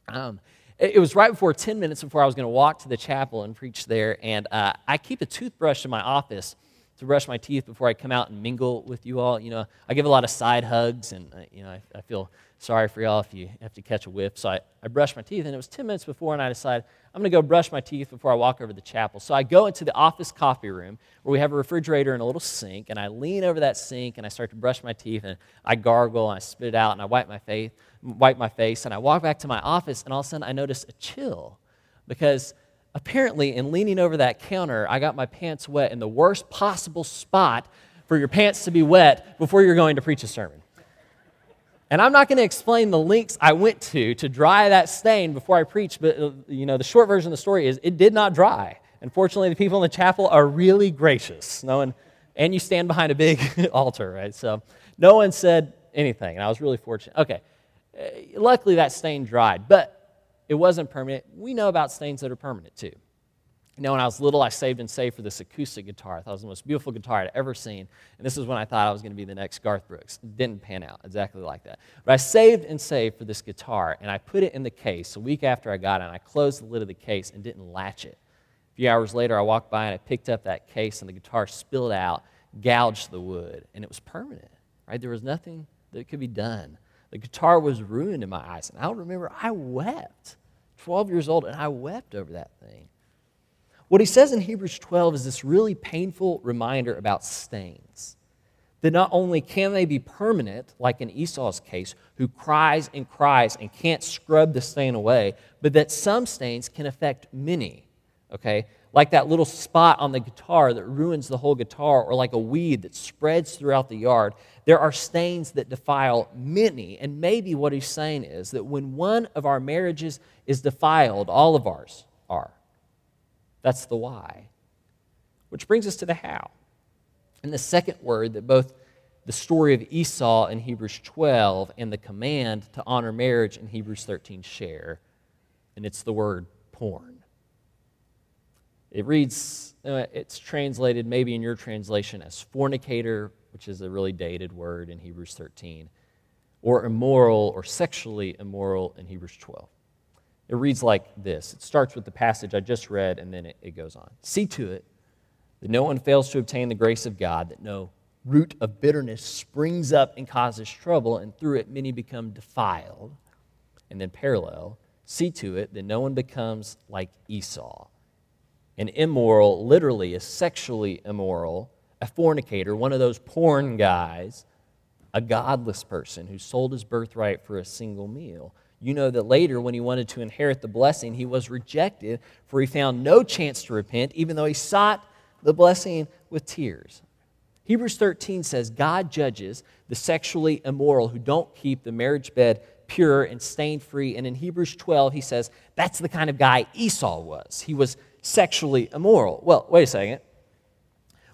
Um, 0.09 0.39
it, 0.79 0.99
was 0.99 1.15
right 1.15 1.31
before 1.31 1.53
10 1.53 1.79
minutes 1.79 2.03
before 2.03 2.23
I 2.23 2.27
was 2.27 2.35
going 2.35 2.45
to 2.45 2.51
walk 2.51 2.81
to 2.81 2.89
the 2.89 2.97
chapel 2.97 3.45
and 3.45 3.55
preach 3.55 3.87
there, 3.87 4.19
and 4.23 4.47
uh, 4.51 4.73
I 4.89 4.99
keep 4.99 5.23
a 5.23 5.27
toothbrush 5.27 5.85
in 5.85 5.91
my 5.91 6.01
office 6.01 6.57
to 6.99 7.05
brush 7.05 7.27
my 7.27 7.37
teeth 7.37 7.67
before 7.67 7.89
I 7.89 7.95
come 7.95 8.13
out 8.13 8.31
and 8.31 8.43
mingle 8.43 8.83
with 8.83 9.05
you 9.05 9.21
all. 9.21 9.41
You 9.41 9.51
know, 9.51 9.67
I 9.89 9.95
give 9.95 10.07
a 10.07 10.09
lot 10.09 10.25
of 10.25 10.31
side 10.31 10.65
hugs, 10.65 11.13
and, 11.13 11.33
uh, 11.35 11.39
you 11.53 11.63
know, 11.63 11.71
I, 11.71 11.83
I 11.95 12.01
feel 12.03 12.31
sorry 12.59 12.89
for 12.89 13.03
y'all 13.03 13.21
if 13.21 13.33
you 13.35 13.51
have 13.61 13.73
to 13.75 13.83
catch 13.83 14.07
a 14.07 14.11
whiff. 14.11 14.39
So 14.39 14.49
I, 14.49 14.61
I 14.83 14.89
brushed 14.89 15.17
my 15.17 15.23
teeth, 15.23 15.45
and 15.45 15.55
it 15.55 15.57
was 15.57 15.69
10 15.69 15.87
minutes 15.87 16.05
before, 16.05 16.33
and 16.33 16.43
I 16.43 16.49
decided 16.49 16.85
I'm 17.15 17.21
going 17.21 17.31
to 17.31 17.37
go 17.37 17.43
brush 17.43 17.71
my 17.71 17.81
teeth 17.81 18.11
before 18.11 18.33
I 18.33 18.35
walk 18.35 18.61
over 18.61 18.73
to 18.73 18.75
the 18.75 18.81
chapel. 18.81 19.21
So 19.21 19.35
I 19.35 19.45
go 19.45 19.67
into 19.67 19.85
the 19.85 19.95
office 19.95 20.33
coffee 20.33 20.71
room 20.71 20.99
where 21.23 21.31
we 21.31 21.39
have 21.39 21.53
a 21.53 21.55
refrigerator 21.55 22.13
and 22.13 22.21
a 22.21 22.25
little 22.25 22.41
sink, 22.41 22.91
and 22.91 22.99
I 22.99 23.07
lean 23.07 23.45
over 23.45 23.61
that 23.61 23.77
sink 23.77 24.19
and 24.19 24.27
I 24.27 24.29
start 24.29 24.51
to 24.51 24.57
brush 24.57 24.83
my 24.83 24.93
teeth, 24.93 25.23
and 25.23 25.39
I 25.65 25.77
gargle 25.77 26.29
and 26.29 26.37
I 26.37 26.41
spit 26.41 26.69
it 26.69 26.75
out, 26.75 26.91
and 26.91 27.01
I 27.01 27.05
wipe 27.05 27.29
my 27.29 27.39
face, 27.39 27.71
wipe 28.03 28.37
my 28.37 28.49
face, 28.49 28.85
and 28.85 28.93
I 28.93 28.99
walk 28.99 29.23
back 29.23 29.39
to 29.41 29.49
my 29.49 29.61
office, 29.61 30.03
and 30.03 30.13
all 30.13 30.21
of 30.21 30.27
a 30.27 30.29
sudden 30.29 30.43
I 30.43 30.51
notice 30.51 30.85
a 30.89 30.93
chill 30.95 31.61
because 32.09 32.53
apparently 32.97 33.55
in 33.55 33.71
leaning 33.71 34.01
over 34.01 34.17
that 34.17 34.41
counter, 34.41 34.85
I 34.91 34.99
got 34.99 35.15
my 35.15 35.27
pants 35.27 35.69
wet 35.69 35.93
in 35.93 36.01
the 36.01 36.09
worst 36.09 36.51
possible 36.51 37.05
spot 37.05 37.69
for 38.09 38.17
your 38.17 38.29
pants 38.29 38.65
to 38.65 38.73
be 38.73 38.83
wet 38.83 39.39
before 39.39 39.63
you're 39.63 39.77
going 39.77 39.97
to 39.97 40.03
preach 40.03 40.25
a 40.25 40.29
sermon. 40.29 40.64
And 41.95 42.03
I'm 42.03 42.11
not 42.11 42.27
going 42.27 42.39
to 42.39 42.43
explain 42.43 42.91
the 42.91 42.99
links 42.99 43.39
I 43.41 43.53
went 43.53 43.81
to 43.83 44.17
to 44.17 44.29
dry 44.29 44.69
that 44.69 44.89
stain 44.89 45.33
before 45.33 45.57
I 45.57 45.63
preached, 45.63 46.01
but 46.01 46.19
uh, 46.19 46.33
you 46.49 46.67
know, 46.67 46.77
the 46.77 46.83
short 46.83 47.07
version 47.07 47.29
of 47.29 47.31
the 47.31 47.37
story 47.37 47.69
is 47.69 47.79
it 47.85 47.97
did 47.97 48.13
not 48.13 48.35
dry. 48.35 48.81
Unfortunately, 49.01 49.49
the 49.49 49.55
people 49.55 49.79
in 49.79 49.89
the 49.89 49.97
chapel 49.97 50.27
are 50.27 50.45
really 50.45 50.91
gracious. 50.91 51.63
No 51.63 51.77
one, 51.77 51.95
and 52.35 52.53
you 52.53 52.59
stand 52.59 52.89
behind 52.89 53.13
a 53.13 53.15
big 53.15 53.39
altar, 53.73 54.11
right? 54.11 54.35
So 54.35 54.61
no 54.99 55.15
one 55.15 55.31
said 55.31 55.75
anything, 55.95 56.35
and 56.35 56.43
I 56.43 56.49
was 56.49 56.61
really 56.61 56.79
fortunate. 56.79 57.17
Okay, 57.17 57.43
uh, 57.97 58.41
luckily 58.41 58.75
that 58.75 58.91
stain 58.91 59.25
dried, 59.25 59.69
but 59.69 60.27
it 60.49 60.55
wasn't 60.55 60.91
permanent. 60.91 61.25
We 61.37 61.55
know 61.55 61.69
about 61.69 61.93
stains 61.93 62.23
that 62.23 62.33
are 62.33 62.35
permanent 62.35 62.75
too. 62.75 62.91
You 63.77 63.83
know, 63.83 63.91
when 63.93 64.01
I 64.01 64.05
was 64.05 64.21
little, 64.21 64.41
I 64.41 64.51
saved 64.51 64.79
and 64.79 64.89
saved 64.89 65.17
for 65.17 65.23
this 65.23 65.41
acoustic 65.41 65.87
guitar. 65.87 66.19
I 66.19 66.23
thought 66.23 66.31
it 66.31 66.35
was 66.35 66.43
the 66.43 66.47
most 66.47 66.67
beautiful 66.67 66.93
guitar 66.93 67.23
I'd 67.23 67.33
ever 67.35 67.55
seen. 67.55 67.89
And 68.19 68.25
this 68.25 68.39
is 68.39 68.47
when 68.47 68.57
I 68.57 68.65
thought 68.65 68.87
I 68.87 68.93
was 68.93 69.03
going 69.03 69.11
to 69.11 69.17
be 69.17 69.25
the 69.25 69.35
next 69.35 69.65
Garth 69.65 69.89
Brooks. 69.89 70.21
It 70.23 70.37
didn't 70.37 70.63
pan 70.63 70.85
out 70.85 71.01
exactly 71.03 71.43
like 71.43 71.65
that. 71.65 71.81
But 72.05 72.13
I 72.13 72.17
saved 72.17 72.65
and 72.65 72.81
saved 72.81 73.19
for 73.19 73.25
this 73.25 73.43
guitar, 73.43 73.99
and 74.01 74.11
I 74.11 74.19
put 74.19 74.45
it 74.45 74.55
in 74.55 74.63
the 74.63 74.71
case 74.71 75.17
a 75.17 75.21
week 75.21 75.43
after 75.43 75.73
I 75.73 75.77
got 75.77 76.01
it, 76.01 76.05
and 76.05 76.13
I 76.13 76.19
closed 76.19 76.61
the 76.61 76.67
lid 76.67 76.83
of 76.83 76.89
the 76.89 76.95
case 76.95 77.31
and 77.31 77.43
didn't 77.43 77.73
latch 77.73 78.05
it. 78.05 78.17
A 78.73 78.77
few 78.77 78.89
hours 78.89 79.13
later, 79.13 79.37
I 79.37 79.43
walked 79.43 79.73
by 79.73 79.87
and 79.87 79.95
I 79.95 79.99
picked 79.99 80.29
up 80.29 80.45
that 80.45 80.69
case, 80.69 81.03
and 81.03 81.09
the 81.09 81.13
guitar 81.13 81.49
spilled 81.49 81.93
out, 81.93 82.23
gouged 82.61 83.11
the 83.11 83.21
wood, 83.21 83.65
and 83.75 83.83
it 83.83 83.89
was 83.89 83.99
permanent, 83.99 84.53
right? 84.87 85.01
There 85.01 85.11
was 85.11 85.23
nothing 85.23 85.67
that 85.91 86.07
could 86.07 86.21
be 86.21 86.29
done. 86.29 86.79
The 87.11 87.19
guitar 87.19 87.59
was 87.59 87.83
ruined 87.83 88.23
in 88.23 88.29
my 88.29 88.39
eyes. 88.39 88.71
And 88.71 88.79
I'll 88.79 88.95
remember 88.95 89.31
I 89.41 89.51
wept. 89.51 90.37
12 90.79 91.11
years 91.11 91.29
old, 91.29 91.45
and 91.45 91.57
I 91.57 91.69
wept 91.69 92.15
over 92.15 92.33
that 92.33 92.51
thing. 92.61 92.89
What 93.95 94.01
he 94.01 94.07
says 94.07 94.33
in 94.33 94.41
Hebrews 94.41 94.81
12 94.81 95.15
is 95.15 95.25
this 95.25 95.45
really 95.45 95.77
painful 95.77 96.41
reminder 96.43 96.97
about 96.97 97.25
stains. 97.25 98.17
That 98.81 98.93
not 98.93 99.09
only 99.13 99.41
can 99.41 99.73
they 99.73 99.85
be 99.85 100.01
permanent, 100.01 100.75
like 100.81 101.01
in 101.01 101.11
Esau's 101.11 101.61
case, 101.61 101.95
who 102.17 102.27
cries 102.27 102.91
and 102.93 103.09
cries 103.09 103.55
and 103.55 103.73
can't 103.73 104.03
scrub 104.03 104.53
the 104.53 104.61
stain 104.61 104.97
away, 104.97 105.35
but 105.63 105.75
that 105.75 105.93
some 105.93 106.27
stains 106.27 106.69
can 106.69 106.87
affect 106.87 107.29
many. 107.33 107.87
Okay? 108.33 108.67
Like 108.93 109.13
that 109.13 109.29
little 109.29 109.45
spot 109.45 110.01
on 110.01 110.11
the 110.11 110.19
guitar 110.19 110.75
that 110.75 110.85
ruins 110.85 111.29
the 111.29 111.39
whole 111.39 111.55
guitar, 111.55 112.03
or 112.03 112.17
like 112.17 112.33
a 112.33 112.39
weed 112.39 112.83
that 112.83 112.97
spreads 112.97 113.55
throughout 113.55 113.89
the 113.89 113.97
yard. 113.97 114.35
There 114.65 114.81
are 114.81 114.91
stains 114.91 115.53
that 115.53 115.69
defile 115.69 116.29
many. 116.35 116.99
And 116.99 117.21
maybe 117.21 117.55
what 117.55 117.73
he's 117.73 117.87
saying 117.87 118.25
is 118.25 118.51
that 118.51 118.65
when 118.65 118.97
one 118.97 119.29
of 119.37 119.47
our 119.47 119.61
marriages 119.61 120.19
is 120.49 120.63
defiled, 120.63 121.31
all 121.31 121.55
of 121.55 121.69
ours 121.69 122.07
are. 122.29 122.51
That's 123.65 123.87
the 123.87 123.97
why. 123.97 124.49
Which 125.49 125.67
brings 125.67 125.87
us 125.87 125.97
to 125.97 126.07
the 126.07 126.15
how. 126.15 126.51
And 127.43 127.51
the 127.51 127.59
second 127.59 127.97
word 128.03 128.35
that 128.35 128.47
both 128.47 128.75
the 129.25 129.33
story 129.33 129.73
of 129.73 129.83
Esau 129.89 130.49
in 130.49 130.59
Hebrews 130.59 131.01
12 131.03 131.73
and 131.79 131.91
the 131.91 131.97
command 131.97 132.71
to 132.75 132.83
honor 132.87 133.11
marriage 133.11 133.57
in 133.57 133.67
Hebrews 133.67 134.05
13 134.05 134.43
share, 134.43 135.01
and 135.77 135.87
it's 135.87 136.03
the 136.03 136.13
word 136.13 136.45
porn. 136.73 137.25
It 138.91 139.07
reads, 139.07 139.75
uh, 139.83 140.05
it's 140.13 140.39
translated 140.39 141.07
maybe 141.07 141.35
in 141.35 141.41
your 141.41 141.57
translation 141.57 142.21
as 142.21 142.43
fornicator, 142.43 143.33
which 143.55 143.67
is 143.67 143.81
a 143.81 143.89
really 143.89 144.13
dated 144.13 144.53
word 144.53 144.91
in 144.91 144.99
Hebrews 144.99 145.33
13, 145.35 145.89
or 146.61 146.85
immoral 146.85 147.51
or 147.55 147.65
sexually 147.65 148.37
immoral 148.39 148.95
in 148.99 149.07
Hebrews 149.07 149.39
12. 149.39 149.67
It 150.49 150.57
reads 150.57 150.83
like 150.83 151.07
this 151.17 151.55
it 151.55 151.63
starts 151.63 151.95
with 151.95 152.05
the 152.05 152.11
passage 152.11 152.55
I 152.55 152.61
just 152.61 152.91
read, 152.91 153.19
and 153.19 153.33
then 153.33 153.47
it, 153.47 153.57
it 153.63 153.77
goes 153.77 153.97
on. 153.97 154.11
See 154.23 154.47
to 154.49 154.73
it 154.73 154.85
that 155.61 155.71
no 155.71 155.83
one 155.83 155.99
fails 155.99 156.31
to 156.31 156.39
obtain 156.39 156.69
the 156.69 156.75
grace 156.75 157.07
of 157.07 157.19
God, 157.19 157.49
that 157.49 157.63
no 157.63 157.91
root 158.25 158.55
of 158.61 158.81
bitterness 158.81 159.23
springs 159.23 159.93
up 159.93 160.15
and 160.17 160.29
causes 160.29 160.71
trouble, 160.71 161.19
and 161.19 161.37
through 161.37 161.59
it 161.59 161.69
many 161.69 161.93
become 161.93 162.31
defiled. 162.31 163.17
And 163.91 164.01
then, 164.01 164.11
parallel, 164.11 164.79
see 165.05 165.31
to 165.33 165.57
it 165.57 165.73
that 165.75 165.85
no 165.85 166.01
one 166.01 166.15
becomes 166.15 166.77
like 166.89 167.11
Esau, 167.29 167.87
an 168.77 168.89
immoral, 168.89 169.67
literally 169.67 170.15
a 170.15 170.21
sexually 170.21 171.01
immoral, 171.05 171.71
a 172.01 172.07
fornicator, 172.07 172.75
one 172.75 172.93
of 172.93 172.99
those 172.99 173.19
porn 173.19 173.77
guys, 173.77 174.47
a 175.13 175.21
godless 175.21 175.85
person 175.85 176.27
who 176.27 176.39
sold 176.39 176.73
his 176.73 176.83
birthright 176.83 177.47
for 177.47 177.59
a 177.59 177.65
single 177.65 178.09
meal 178.09 178.55
you 178.81 178.95
know 178.95 179.11
that 179.11 179.23
later, 179.23 179.61
when 179.61 179.75
he 179.75 179.81
wanted 179.81 180.09
to 180.11 180.21
inherit 180.21 180.61
the 180.61 180.69
blessing, 180.69 181.15
he 181.15 181.27
was 181.27 181.51
rejected, 181.51 182.21
for 182.47 182.61
he 182.61 182.67
found 182.67 183.03
no 183.03 183.23
chance 183.23 183.65
to 183.65 183.73
repent, 183.73 184.13
even 184.15 184.37
though 184.37 184.45
he 184.45 184.55
sought 184.55 185.05
the 185.43 185.55
blessing 185.55 186.07
with 186.31 186.45
tears. 186.45 187.03
Hebrews 187.65 187.97
13 187.97 188.43
says 188.43 188.71
God 188.71 189.11
judges 189.11 189.63
the 189.89 189.95
sexually 189.95 190.61
immoral 190.65 191.09
who 191.09 191.19
don't 191.19 191.55
keep 191.55 191.83
the 191.83 191.93
marriage 191.93 192.35
bed 192.35 192.63
pure 192.87 193.25
and 193.25 193.41
stain 193.41 193.81
free. 193.81 194.17
And 194.17 194.27
in 194.27 194.35
Hebrews 194.35 194.77
12, 194.77 195.13
he 195.13 195.21
says 195.21 195.51
that's 195.75 195.99
the 195.99 196.09
kind 196.09 196.29
of 196.29 196.39
guy 196.39 196.67
Esau 196.75 197.21
was. 197.21 197.63
He 197.63 197.75
was 197.75 197.97
sexually 198.21 198.91
immoral. 198.93 199.41
Well, 199.43 199.67
wait 199.71 199.85
a 199.85 199.87
second. 199.87 200.21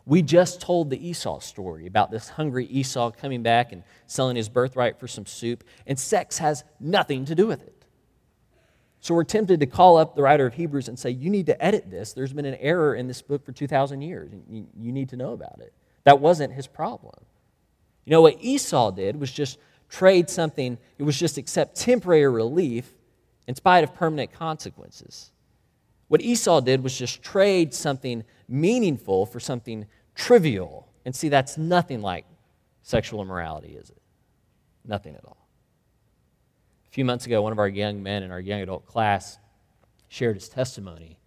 We 0.07 0.23
just 0.23 0.61
told 0.61 0.91
the 0.91 1.09
Esau 1.09 1.41
story 1.41 1.87
about 1.87 2.11
this 2.11 2.31
hungry 2.31 2.67
Esau 2.67 3.11
coming 3.11 3.43
back 3.43 3.73
and 3.73 3.83
selling 4.07 4.37
his 4.37 4.49
birthright 4.49 4.99
for 4.99 5.07
some 5.07 5.27
soup, 5.27 5.65
and 5.87 5.99
sex 5.99 6.39
has 6.39 6.65
nothing 6.81 7.25
to 7.27 7.35
do 7.35 7.47
with 7.47 7.63
it. 7.63 7.81
So 9.01 9.15
we're 9.15 9.25
tempted 9.25 9.61
to 9.61 9.67
call 9.67 9.97
up 9.97 10.15
the 10.15 10.23
writer 10.23 10.47
of 10.47 10.55
Hebrews 10.55 10.89
and 10.89 10.99
say, 10.99 11.11
You 11.11 11.31
need 11.31 11.47
to 11.47 11.65
edit 11.65 11.91
this. 11.91 12.13
There's 12.13 12.33
been 12.33 12.45
an 12.45 12.57
error 12.57 12.95
in 12.95 13.09
this 13.09 13.23
book 13.23 13.45
for 13.45 13.53
2,000 13.53 14.03
years, 14.03 14.33
and 14.33 14.69
you, 14.79 14.93
need 14.93 15.09
to 15.11 15.17
know 15.17 15.33
about 15.33 15.61
it. 15.61 15.73
That 16.05 16.21
wasn't 16.21 16.53
his 16.53 16.67
problem. 16.67 17.15
You 18.05 18.13
know, 18.13 18.23
what 18.23 18.37
Esau 18.41 18.91
did 18.91 19.19
was 19.19 19.31
just 19.33 19.59
trade 19.89 20.29
something, 20.31 20.79
it 20.99 21.03
was 21.03 21.19
just 21.19 21.39
accept 21.39 21.77
temporary 21.77 22.29
relief 22.29 22.93
in 23.49 23.55
spite 23.55 23.85
of 23.85 23.95
permanent 23.95 24.33
consequences. 24.33 25.33
What 26.11 26.23
Esau 26.23 26.61
did 26.61 26.83
was 26.83 26.99
just 26.99 27.23
trade 27.23 27.73
something 27.73 28.25
meaningful 28.49 29.27
for 29.27 29.39
something 29.39 29.87
trivial. 30.17 30.89
And 31.05 31.15
see, 31.15 31.29
that's 31.29 31.57
nothing 31.57 32.03
like 32.03 32.27
sexual 32.83 33.23
immorality, 33.23 33.77
is 33.77 33.91
it? 33.91 34.03
Nothing 34.85 35.15
at 35.15 35.25
all. 35.25 35.47
A 36.89 36.91
few 36.91 37.05
months 37.05 37.27
ago, 37.27 37.43
one 37.43 37.53
of 37.53 37.61
our 37.61 37.69
young 37.69 38.03
men 38.03 38.25
in 38.25 38.33
our 38.33 38.41
young 38.41 38.61
adult 38.61 38.87
class 38.87 39.39
shared 40.09 40.35
his 40.35 40.49
testimony. 40.49 41.21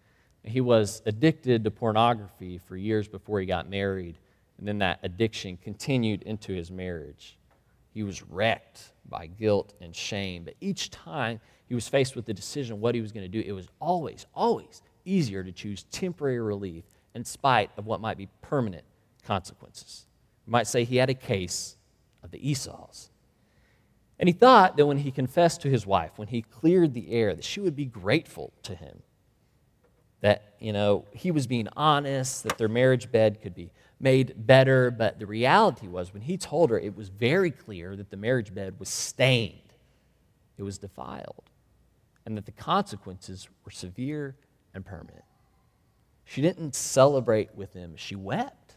He 0.43 0.59
was 0.59 1.01
addicted 1.05 1.63
to 1.63 1.71
pornography 1.71 2.57
for 2.57 2.75
years 2.75 3.07
before 3.07 3.39
he 3.39 3.45
got 3.45 3.69
married, 3.69 4.17
and 4.57 4.67
then 4.67 4.79
that 4.79 4.99
addiction 5.01 5.55
continued 5.55 6.23
into 6.23 6.51
his 6.51 6.69
marriage. 6.69 7.37
He 7.93 8.03
was 8.03 8.23
wrecked 8.23 8.93
by 9.07 9.27
guilt 9.27 9.73
and 9.79 9.95
shame, 9.95 10.43
but 10.45 10.55
each 10.59 10.89
time 10.89 11.39
he 11.67 11.75
was 11.75 11.87
faced 11.87 12.15
with 12.15 12.25
the 12.25 12.33
decision 12.33 12.73
of 12.73 12.79
what 12.79 12.95
he 12.95 13.01
was 13.01 13.11
going 13.11 13.23
to 13.23 13.27
do, 13.29 13.47
it 13.47 13.51
was 13.51 13.67
always, 13.79 14.25
always 14.33 14.81
easier 15.05 15.43
to 15.43 15.51
choose 15.51 15.83
temporary 15.83 16.39
relief 16.39 16.83
in 17.13 17.23
spite 17.23 17.69
of 17.77 17.85
what 17.85 18.01
might 18.01 18.17
be 18.17 18.27
permanent 18.41 18.83
consequences. 19.25 20.07
You 20.47 20.51
might 20.51 20.67
say 20.67 20.83
he 20.83 20.97
had 20.97 21.09
a 21.09 21.15
case 21.15 21.77
of 22.23 22.31
the 22.31 22.49
Esau's. 22.49 23.09
And 24.19 24.29
he 24.29 24.33
thought 24.33 24.77
that 24.77 24.85
when 24.85 24.97
he 24.97 25.11
confessed 25.11 25.61
to 25.61 25.69
his 25.69 25.85
wife, 25.85 26.11
when 26.15 26.27
he 26.27 26.41
cleared 26.41 26.93
the 26.93 27.11
air, 27.11 27.35
that 27.35 27.43
she 27.43 27.59
would 27.59 27.75
be 27.75 27.85
grateful 27.85 28.53
to 28.63 28.75
him. 28.75 29.01
That, 30.21 30.53
you 30.59 30.71
know, 30.71 31.05
he 31.11 31.31
was 31.31 31.47
being 31.47 31.67
honest, 31.75 32.43
that 32.43 32.57
their 32.57 32.69
marriage 32.69 33.11
bed 33.11 33.41
could 33.41 33.53
be 33.53 33.71
made 34.03 34.45
better. 34.45 34.91
But 34.91 35.17
the 35.17 35.25
reality 35.25 35.87
was, 35.87 36.13
when 36.13 36.21
he 36.21 36.37
told 36.37 36.69
her, 36.69 36.77
it 36.77 36.95
was 36.95 37.09
very 37.09 37.49
clear 37.49 37.95
that 37.95 38.11
the 38.11 38.17
marriage 38.17 38.53
bed 38.53 38.79
was 38.79 38.89
stained, 38.89 39.73
it 40.57 40.63
was 40.63 40.77
defiled, 40.77 41.49
and 42.25 42.37
that 42.37 42.45
the 42.45 42.51
consequences 42.51 43.47
were 43.65 43.71
severe 43.71 44.35
and 44.75 44.85
permanent. 44.85 45.23
She 46.25 46.41
didn't 46.41 46.75
celebrate 46.75 47.55
with 47.55 47.73
him, 47.73 47.95
she 47.95 48.15
wept. 48.15 48.75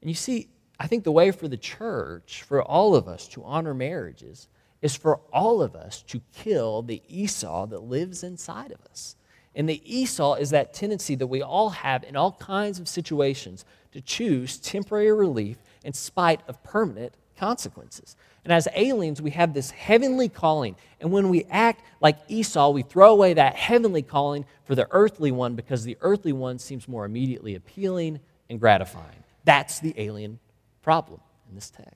And 0.00 0.10
you 0.10 0.14
see, 0.14 0.48
I 0.78 0.86
think 0.86 1.04
the 1.04 1.12
way 1.12 1.30
for 1.30 1.48
the 1.48 1.56
church, 1.56 2.42
for 2.42 2.62
all 2.62 2.94
of 2.94 3.08
us 3.08 3.28
to 3.28 3.44
honor 3.44 3.74
marriages, 3.74 4.48
is 4.82 4.94
for 4.94 5.20
all 5.32 5.62
of 5.62 5.74
us 5.74 6.02
to 6.02 6.20
kill 6.34 6.82
the 6.82 7.02
Esau 7.08 7.66
that 7.66 7.82
lives 7.82 8.22
inside 8.22 8.70
of 8.72 8.80
us. 8.90 9.16
And 9.54 9.68
the 9.68 9.80
Esau 9.84 10.34
is 10.34 10.50
that 10.50 10.74
tendency 10.74 11.14
that 11.14 11.26
we 11.26 11.42
all 11.42 11.70
have 11.70 12.02
in 12.04 12.16
all 12.16 12.32
kinds 12.32 12.80
of 12.80 12.88
situations 12.88 13.64
to 13.92 14.00
choose 14.00 14.58
temporary 14.58 15.12
relief 15.12 15.58
in 15.84 15.92
spite 15.92 16.40
of 16.48 16.62
permanent 16.64 17.14
consequences. 17.36 18.16
And 18.44 18.52
as 18.52 18.68
aliens, 18.74 19.22
we 19.22 19.30
have 19.30 19.54
this 19.54 19.70
heavenly 19.70 20.28
calling. 20.28 20.76
And 21.00 21.10
when 21.10 21.28
we 21.28 21.44
act 21.50 21.82
like 22.00 22.18
Esau, 22.28 22.70
we 22.70 22.82
throw 22.82 23.12
away 23.12 23.34
that 23.34 23.54
heavenly 23.54 24.02
calling 24.02 24.44
for 24.64 24.74
the 24.74 24.86
earthly 24.90 25.32
one 25.32 25.54
because 25.54 25.84
the 25.84 25.96
earthly 26.00 26.32
one 26.32 26.58
seems 26.58 26.86
more 26.86 27.04
immediately 27.04 27.54
appealing 27.54 28.20
and 28.50 28.60
gratifying. 28.60 29.24
That's 29.44 29.80
the 29.80 29.94
alien 29.96 30.38
problem 30.82 31.20
in 31.48 31.54
this 31.54 31.70
text. 31.70 31.94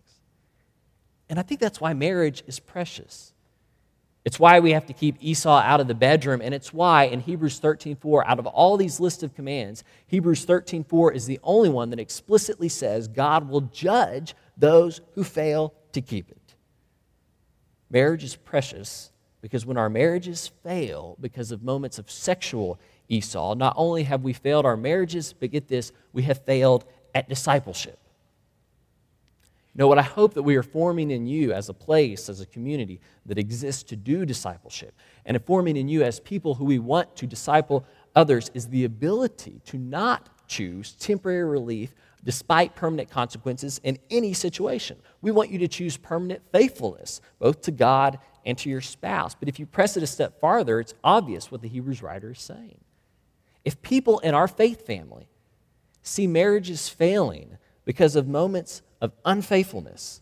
And 1.29 1.39
I 1.39 1.43
think 1.43 1.61
that's 1.61 1.81
why 1.81 1.93
marriage 1.93 2.43
is 2.47 2.59
precious. 2.59 3.33
It's 4.29 4.39
why 4.39 4.61
we 4.61 4.73
have 4.73 4.85
to 4.85 4.93
keep 4.93 5.17
Esau 5.21 5.59
out 5.59 5.81
of 5.81 5.89
the 5.89 5.95
bedroom, 5.95 6.43
and 6.43 6.53
it's 6.53 6.71
why 6.71 7.05
in 7.05 7.21
Hebrews 7.21 7.61
13:4, 7.61 8.27
out 8.27 8.39
of 8.39 8.47
all 8.47 8.77
these 8.77 9.01
list 9.01 9.23
of 9.23 9.35
commands, 9.35 9.85
Hebrews 10.07 10.45
13:4 10.45 11.11
is 11.11 11.25
the 11.25 11.41
only 11.43 11.71
one 11.71 11.89
that 11.89 11.99
explicitly 11.99 12.69
says 12.69 13.09
God 13.09 13.49
will 13.49 13.63
judge 13.63 14.35
those 14.55 15.01
who 15.15 15.25
fail 15.25 15.73
to 15.93 16.03
keep 16.03 16.31
it. 16.31 16.55
Marriage 17.89 18.23
is 18.23 18.37
precious 18.37 19.13
because 19.41 19.65
when 19.65 19.79
our 19.79 19.89
marriages 19.89 20.49
fail 20.63 21.17
because 21.23 21.51
of 21.51 21.63
moments 21.63 21.99
of 21.99 22.11
sexual 22.11 22.79
Esau, 23.09 23.55
not 23.55 23.73
only 23.79 24.03
have 24.03 24.25
we 24.25 24.35
failed 24.35 24.67
our 24.67 24.77
marriages, 24.77 25.33
but 25.33 25.53
get 25.53 25.69
this, 25.69 25.91
we 26.13 26.25
have 26.25 26.45
failed 26.45 26.85
at 27.15 27.31
discipleship. 27.31 27.99
Know 29.79 29.87
what 29.87 29.99
I 29.99 30.03
hope 30.03 30.35
that 30.35 30.43
we 30.43 30.57
are 30.57 30.65
forming 30.65 31.13
in 31.13 31.29
you 31.29 31.53
as 31.53 31.69
a 31.69 31.75
place, 31.75 32.29
as 32.29 32.41
a 32.41 32.47
community 32.47 33.01
that 33.27 33.39
exists 33.39 33.85
to 33.85 33.97
do 33.97 34.27
discipleship, 34.27 34.93
and 35.25 35.41
forming 35.45 35.77
in 35.77 35.87
you 35.87 36.03
as 36.03 36.19
people 36.19 36.57
who 36.57 36.65
we 36.65 36.81
want 36.81 37.15
to 37.15 37.29
disciple 37.29 37.87
others 38.17 38.51
is 38.55 38.67
the 38.67 38.85
ability 38.85 39.61
to 39.67 39.79
not 39.79 40.31
choose 40.49 40.95
temporary 40.95 41.45
relief 41.45 41.95
despite 42.25 42.75
permanent 42.75 43.09
consequences 43.09 43.81
in 43.85 44.01
any 44.11 44.33
situation. 44.33 44.99
We 45.23 45.31
want 45.31 45.51
you 45.51 45.61
to 45.61 45.69
choose 45.69 45.97
permanent 45.97 46.43
faithfulness, 46.51 47.21
both 47.39 47.61
to 47.63 47.71
God 47.71 48.19
and 48.45 48.59
to 48.59 48.69
your 48.69 48.81
spouse. 48.81 49.37
But 49.37 49.49
if 49.49 49.61
you 49.61 49.67
press 49.67 49.97
it 49.97 50.03
a 50.03 50.09
step 50.09 50.41
farther, 50.41 50.81
it's 50.81 50.95
obvious 51.05 51.53
what 51.53 51.63
the 51.63 51.69
Hebrews 51.69 52.03
writer 52.03 52.33
is 52.33 52.41
saying. 52.41 52.81
If 53.65 53.81
people 53.83 54.19
in 54.19 54.35
our 54.35 54.49
faith 54.49 54.85
family 54.85 55.29
see 56.03 56.27
marriages 56.27 56.89
failing 56.89 57.59
because 57.85 58.17
of 58.17 58.27
moments 58.27 58.83
of 59.01 59.13
unfaithfulness, 59.25 60.21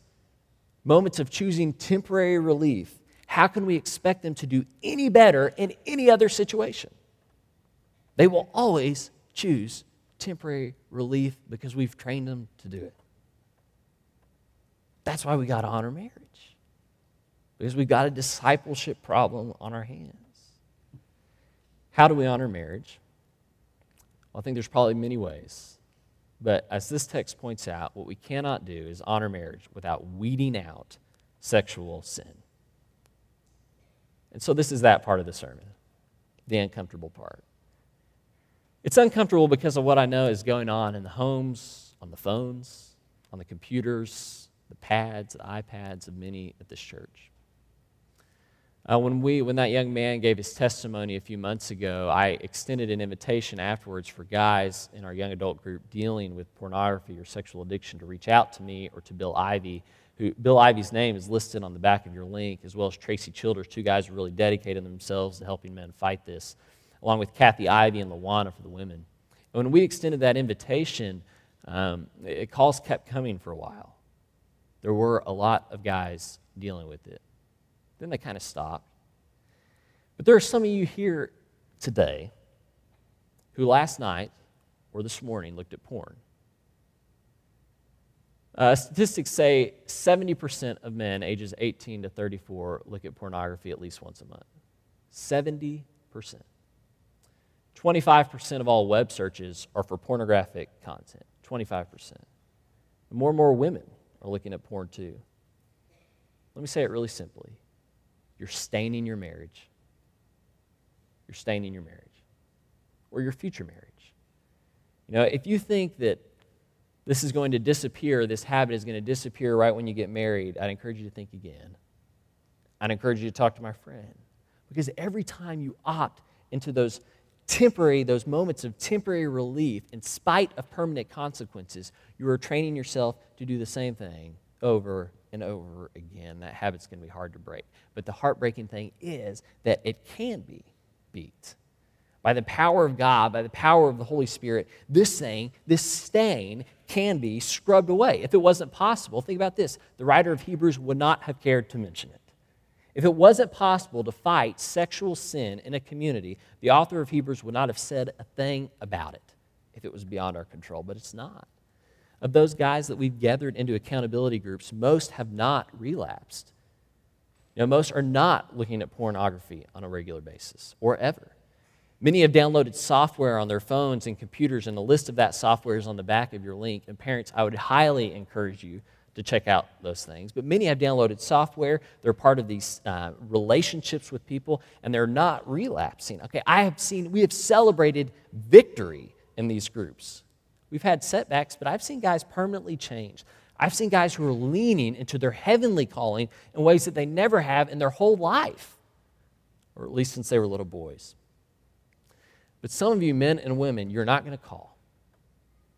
moments 0.84 1.18
of 1.18 1.30
choosing 1.30 1.72
temporary 1.72 2.38
relief, 2.38 2.94
how 3.26 3.46
can 3.46 3.66
we 3.66 3.74
expect 3.74 4.22
them 4.22 4.34
to 4.34 4.46
do 4.46 4.64
any 4.82 5.08
better 5.08 5.52
in 5.56 5.72
any 5.86 6.10
other 6.10 6.28
situation? 6.28 6.90
They 8.16 8.26
will 8.26 8.48
always 8.54 9.10
choose 9.34 9.84
temporary 10.18 10.74
relief 10.90 11.36
because 11.48 11.76
we've 11.76 11.96
trained 11.96 12.28
them 12.28 12.48
to 12.58 12.68
do 12.68 12.78
it. 12.78 12.94
That's 15.04 15.24
why 15.24 15.36
we 15.36 15.46
got 15.46 15.60
to 15.60 15.68
honor 15.68 15.90
marriage, 15.90 16.56
because 17.58 17.76
we've 17.76 17.88
got 17.88 18.06
a 18.06 18.10
discipleship 18.10 19.02
problem 19.02 19.54
on 19.60 19.72
our 19.72 19.84
hands. 19.84 20.12
How 21.92 22.08
do 22.08 22.14
we 22.14 22.26
honor 22.26 22.48
marriage? 22.48 22.98
Well, 24.32 24.40
I 24.40 24.42
think 24.42 24.54
there's 24.54 24.68
probably 24.68 24.94
many 24.94 25.16
ways. 25.16 25.78
But 26.40 26.66
as 26.70 26.88
this 26.88 27.06
text 27.06 27.38
points 27.38 27.66
out, 27.66 27.96
what 27.96 28.06
we 28.06 28.14
cannot 28.14 28.64
do 28.64 28.72
is 28.72 29.00
honor 29.02 29.28
marriage 29.28 29.68
without 29.72 30.06
weeding 30.06 30.56
out 30.56 30.98
sexual 31.40 32.02
sin. 32.02 32.42
And 34.32 34.42
so 34.42 34.52
this 34.52 34.70
is 34.70 34.82
that 34.82 35.02
part 35.02 35.20
of 35.20 35.26
the 35.26 35.32
sermon, 35.32 35.64
the 36.46 36.58
uncomfortable 36.58 37.10
part. 37.10 37.42
It's 38.84 38.98
uncomfortable 38.98 39.48
because 39.48 39.76
of 39.76 39.84
what 39.84 39.98
I 39.98 40.06
know 40.06 40.28
is 40.28 40.42
going 40.42 40.68
on 40.68 40.94
in 40.94 41.02
the 41.02 41.08
homes, 41.08 41.94
on 42.02 42.10
the 42.10 42.16
phones, 42.16 42.96
on 43.32 43.38
the 43.38 43.44
computers, 43.44 44.48
the 44.68 44.76
pads, 44.76 45.34
the 45.34 45.40
iPads 45.40 46.06
of 46.06 46.16
many 46.16 46.54
at 46.60 46.68
this 46.68 46.80
church. 46.80 47.30
Uh, 48.88 48.96
when, 48.98 49.20
we, 49.20 49.42
when 49.42 49.56
that 49.56 49.72
young 49.72 49.92
man 49.92 50.20
gave 50.20 50.36
his 50.36 50.54
testimony 50.54 51.16
a 51.16 51.20
few 51.20 51.36
months 51.36 51.72
ago, 51.72 52.08
I 52.08 52.38
extended 52.40 52.88
an 52.88 53.00
invitation 53.00 53.58
afterwards 53.58 54.06
for 54.06 54.22
guys 54.22 54.88
in 54.92 55.04
our 55.04 55.12
young 55.12 55.32
adult 55.32 55.60
group 55.60 55.90
dealing 55.90 56.36
with 56.36 56.54
pornography 56.54 57.18
or 57.18 57.24
sexual 57.24 57.62
addiction 57.62 57.98
to 57.98 58.06
reach 58.06 58.28
out 58.28 58.52
to 58.54 58.62
me 58.62 58.88
or 58.92 59.00
to 59.00 59.12
Bill 59.12 59.34
Ivy, 59.34 59.82
who 60.18 60.32
Bill 60.34 60.58
Ivy's 60.58 60.92
name 60.92 61.16
is 61.16 61.28
listed 61.28 61.64
on 61.64 61.72
the 61.72 61.80
back 61.80 62.06
of 62.06 62.14
your 62.14 62.24
link, 62.24 62.60
as 62.62 62.76
well 62.76 62.86
as 62.86 62.96
Tracy 62.96 63.32
Childers, 63.32 63.66
two 63.66 63.82
guys 63.82 64.06
who 64.06 64.14
really 64.14 64.30
dedicated 64.30 64.84
themselves 64.84 65.40
to 65.40 65.44
helping 65.44 65.74
men 65.74 65.90
fight 65.90 66.24
this 66.24 66.54
along 67.02 67.18
with 67.18 67.34
Kathy 67.34 67.68
Ivy 67.68 68.00
and 68.00 68.10
Lawana 68.10 68.54
for 68.54 68.62
the 68.62 68.68
women. 68.68 69.04
And 69.52 69.64
when 69.64 69.72
we 69.72 69.82
extended 69.82 70.20
that 70.20 70.36
invitation, 70.36 71.22
um, 71.64 72.06
it, 72.24 72.52
calls 72.52 72.78
kept 72.78 73.08
coming 73.08 73.40
for 73.40 73.50
a 73.50 73.56
while. 73.56 73.96
There 74.82 74.94
were 74.94 75.24
a 75.26 75.32
lot 75.32 75.66
of 75.72 75.82
guys 75.82 76.38
dealing 76.56 76.86
with 76.86 77.04
it. 77.08 77.20
Then 77.98 78.10
they 78.10 78.18
kind 78.18 78.36
of 78.36 78.42
stopped. 78.42 78.88
But 80.16 80.26
there 80.26 80.34
are 80.34 80.40
some 80.40 80.62
of 80.62 80.68
you 80.68 80.86
here 80.86 81.32
today 81.80 82.32
who 83.52 83.66
last 83.66 84.00
night 84.00 84.30
or 84.92 85.02
this 85.02 85.22
morning 85.22 85.56
looked 85.56 85.72
at 85.72 85.82
porn. 85.82 86.16
Uh, 88.54 88.74
statistics 88.74 89.30
say 89.30 89.74
70% 89.86 90.78
of 90.82 90.94
men 90.94 91.22
ages 91.22 91.52
18 91.58 92.02
to 92.02 92.08
34 92.08 92.82
look 92.86 93.04
at 93.04 93.14
pornography 93.14 93.70
at 93.70 93.80
least 93.80 94.00
once 94.00 94.22
a 94.22 94.24
month. 94.24 94.44
70%. 95.12 95.82
25% 97.74 98.60
of 98.60 98.68
all 98.68 98.88
web 98.88 99.12
searches 99.12 99.68
are 99.74 99.82
for 99.82 99.98
pornographic 99.98 100.70
content. 100.82 101.24
25%. 101.46 102.12
And 102.12 103.18
more 103.18 103.30
and 103.30 103.36
more 103.36 103.52
women 103.52 103.82
are 104.22 104.30
looking 104.30 104.54
at 104.54 104.62
porn 104.64 104.88
too. 104.88 105.20
Let 106.54 106.62
me 106.62 106.66
say 106.66 106.82
it 106.82 106.90
really 106.90 107.08
simply 107.08 107.52
you're 108.38 108.48
staining 108.48 109.06
your 109.06 109.16
marriage. 109.16 109.68
You're 111.26 111.34
staining 111.34 111.72
your 111.72 111.82
marriage 111.82 112.02
or 113.10 113.22
your 113.22 113.32
future 113.32 113.64
marriage. 113.64 114.14
You 115.08 115.14
know, 115.14 115.22
if 115.22 115.46
you 115.46 115.58
think 115.58 115.98
that 115.98 116.20
this 117.06 117.22
is 117.22 117.32
going 117.32 117.52
to 117.52 117.58
disappear, 117.58 118.26
this 118.26 118.42
habit 118.42 118.74
is 118.74 118.84
going 118.84 118.96
to 118.96 119.00
disappear 119.00 119.56
right 119.56 119.74
when 119.74 119.86
you 119.86 119.94
get 119.94 120.10
married, 120.10 120.58
I'd 120.58 120.70
encourage 120.70 120.98
you 120.98 121.04
to 121.04 121.14
think 121.14 121.32
again. 121.32 121.76
I'd 122.80 122.90
encourage 122.90 123.20
you 123.20 123.30
to 123.30 123.34
talk 123.34 123.54
to 123.56 123.62
my 123.62 123.72
friend. 123.72 124.14
Because 124.68 124.90
every 124.98 125.22
time 125.22 125.60
you 125.60 125.76
opt 125.84 126.22
into 126.50 126.72
those 126.72 127.00
temporary, 127.46 128.02
those 128.02 128.26
moments 128.26 128.64
of 128.64 128.76
temporary 128.76 129.28
relief, 129.28 129.84
in 129.92 130.02
spite 130.02 130.50
of 130.56 130.68
permanent 130.70 131.08
consequences, 131.08 131.92
you 132.18 132.28
are 132.28 132.36
training 132.36 132.74
yourself 132.74 133.16
to 133.36 133.46
do 133.46 133.56
the 133.58 133.66
same 133.66 133.94
thing 133.94 134.36
over 134.62 135.12
and 135.32 135.42
over 135.42 135.90
again. 135.96 136.40
That 136.40 136.54
habit's 136.54 136.86
going 136.86 137.00
to 137.00 137.04
be 137.04 137.10
hard 137.10 137.32
to 137.34 137.38
break. 137.38 137.64
But 137.94 138.06
the 138.06 138.12
heartbreaking 138.12 138.68
thing 138.68 138.92
is 139.00 139.42
that 139.64 139.80
it 139.84 140.04
can 140.04 140.40
be 140.40 140.64
beat. 141.12 141.54
By 142.22 142.32
the 142.32 142.42
power 142.42 142.84
of 142.84 142.96
God, 142.96 143.32
by 143.32 143.42
the 143.42 143.50
power 143.50 143.88
of 143.88 143.98
the 143.98 144.04
Holy 144.04 144.26
Spirit, 144.26 144.68
this 144.88 145.18
thing, 145.18 145.52
this 145.66 145.82
stain, 145.82 146.64
can 146.88 147.18
be 147.18 147.38
scrubbed 147.38 147.90
away. 147.90 148.22
If 148.22 148.34
it 148.34 148.38
wasn't 148.38 148.72
possible, 148.72 149.22
think 149.22 149.36
about 149.36 149.56
this 149.56 149.78
the 149.96 150.04
writer 150.04 150.32
of 150.32 150.40
Hebrews 150.42 150.78
would 150.78 150.98
not 150.98 151.22
have 151.24 151.40
cared 151.40 151.70
to 151.70 151.78
mention 151.78 152.10
it. 152.10 152.20
If 152.96 153.04
it 153.04 153.14
wasn't 153.14 153.52
possible 153.52 154.02
to 154.04 154.10
fight 154.10 154.58
sexual 154.58 155.14
sin 155.14 155.60
in 155.64 155.74
a 155.74 155.80
community, 155.80 156.38
the 156.60 156.70
author 156.70 157.00
of 157.00 157.10
Hebrews 157.10 157.44
would 157.44 157.54
not 157.54 157.68
have 157.68 157.78
said 157.78 158.14
a 158.18 158.24
thing 158.24 158.70
about 158.80 159.14
it 159.14 159.34
if 159.74 159.84
it 159.84 159.92
was 159.92 160.04
beyond 160.04 160.36
our 160.36 160.46
control, 160.46 160.82
but 160.82 160.96
it's 160.96 161.12
not. 161.12 161.46
Of 162.20 162.32
those 162.32 162.54
guys 162.54 162.86
that 162.88 162.96
we've 162.96 163.18
gathered 163.18 163.56
into 163.56 163.74
accountability 163.74 164.38
groups, 164.38 164.72
most 164.72 165.12
have 165.12 165.32
not 165.32 165.68
relapsed. 165.78 166.52
You 167.54 167.60
know, 167.60 167.66
most 167.66 167.92
are 167.92 168.02
not 168.02 168.56
looking 168.56 168.82
at 168.82 168.90
pornography 168.90 169.66
on 169.74 169.84
a 169.84 169.88
regular 169.88 170.20
basis 170.20 170.74
or 170.80 170.96
ever. 170.96 171.32
Many 172.00 172.20
have 172.20 172.32
downloaded 172.32 172.74
software 172.74 173.38
on 173.38 173.48
their 173.48 173.60
phones 173.60 174.06
and 174.06 174.18
computers, 174.18 174.66
and 174.66 174.76
a 174.76 174.82
list 174.82 175.08
of 175.08 175.16
that 175.16 175.34
software 175.34 175.76
is 175.76 175.86
on 175.86 175.96
the 175.96 176.02
back 176.02 176.34
of 176.34 176.44
your 176.44 176.54
link. 176.54 176.84
And 176.86 176.98
parents, 176.98 177.32
I 177.34 177.42
would 177.44 177.54
highly 177.54 178.14
encourage 178.14 178.62
you 178.62 178.82
to 179.14 179.22
check 179.22 179.48
out 179.48 179.66
those 179.82 180.04
things. 180.04 180.30
But 180.30 180.44
many 180.44 180.66
have 180.66 180.78
downloaded 180.78 181.20
software. 181.20 181.80
They're 182.02 182.12
part 182.12 182.38
of 182.38 182.48
these 182.48 182.82
uh, 182.84 183.12
relationships 183.30 184.12
with 184.12 184.26
people, 184.26 184.60
and 184.82 184.92
they're 184.92 185.06
not 185.06 185.48
relapsing. 185.50 186.20
Okay, 186.22 186.42
I 186.46 186.64
have 186.64 186.78
seen, 186.78 187.10
we 187.10 187.22
have 187.22 187.32
celebrated 187.32 188.12
victory 188.34 189.14
in 189.38 189.48
these 189.48 189.70
groups. 189.70 190.22
We've 190.70 190.82
had 190.82 191.04
setbacks, 191.04 191.56
but 191.56 191.68
I've 191.68 191.82
seen 191.82 192.00
guys 192.00 192.24
permanently 192.24 192.76
change. 192.76 193.24
I've 193.58 193.74
seen 193.74 193.88
guys 193.88 194.14
who 194.14 194.26
are 194.26 194.32
leaning 194.32 194.94
into 194.94 195.18
their 195.18 195.30
heavenly 195.30 195.86
calling 195.86 196.28
in 196.54 196.62
ways 196.62 196.84
that 196.84 196.94
they 196.94 197.06
never 197.06 197.40
have 197.40 197.68
in 197.68 197.78
their 197.78 197.90
whole 197.90 198.16
life, 198.16 198.76
or 199.74 199.84
at 199.84 199.92
least 199.92 200.12
since 200.12 200.28
they 200.28 200.38
were 200.38 200.46
little 200.46 200.66
boys. 200.66 201.14
But 202.60 202.70
some 202.70 202.92
of 202.92 203.02
you, 203.02 203.14
men 203.14 203.38
and 203.38 203.58
women, 203.58 203.90
you're 203.90 204.04
not 204.04 204.24
going 204.24 204.36
to 204.36 204.42
call. 204.42 204.76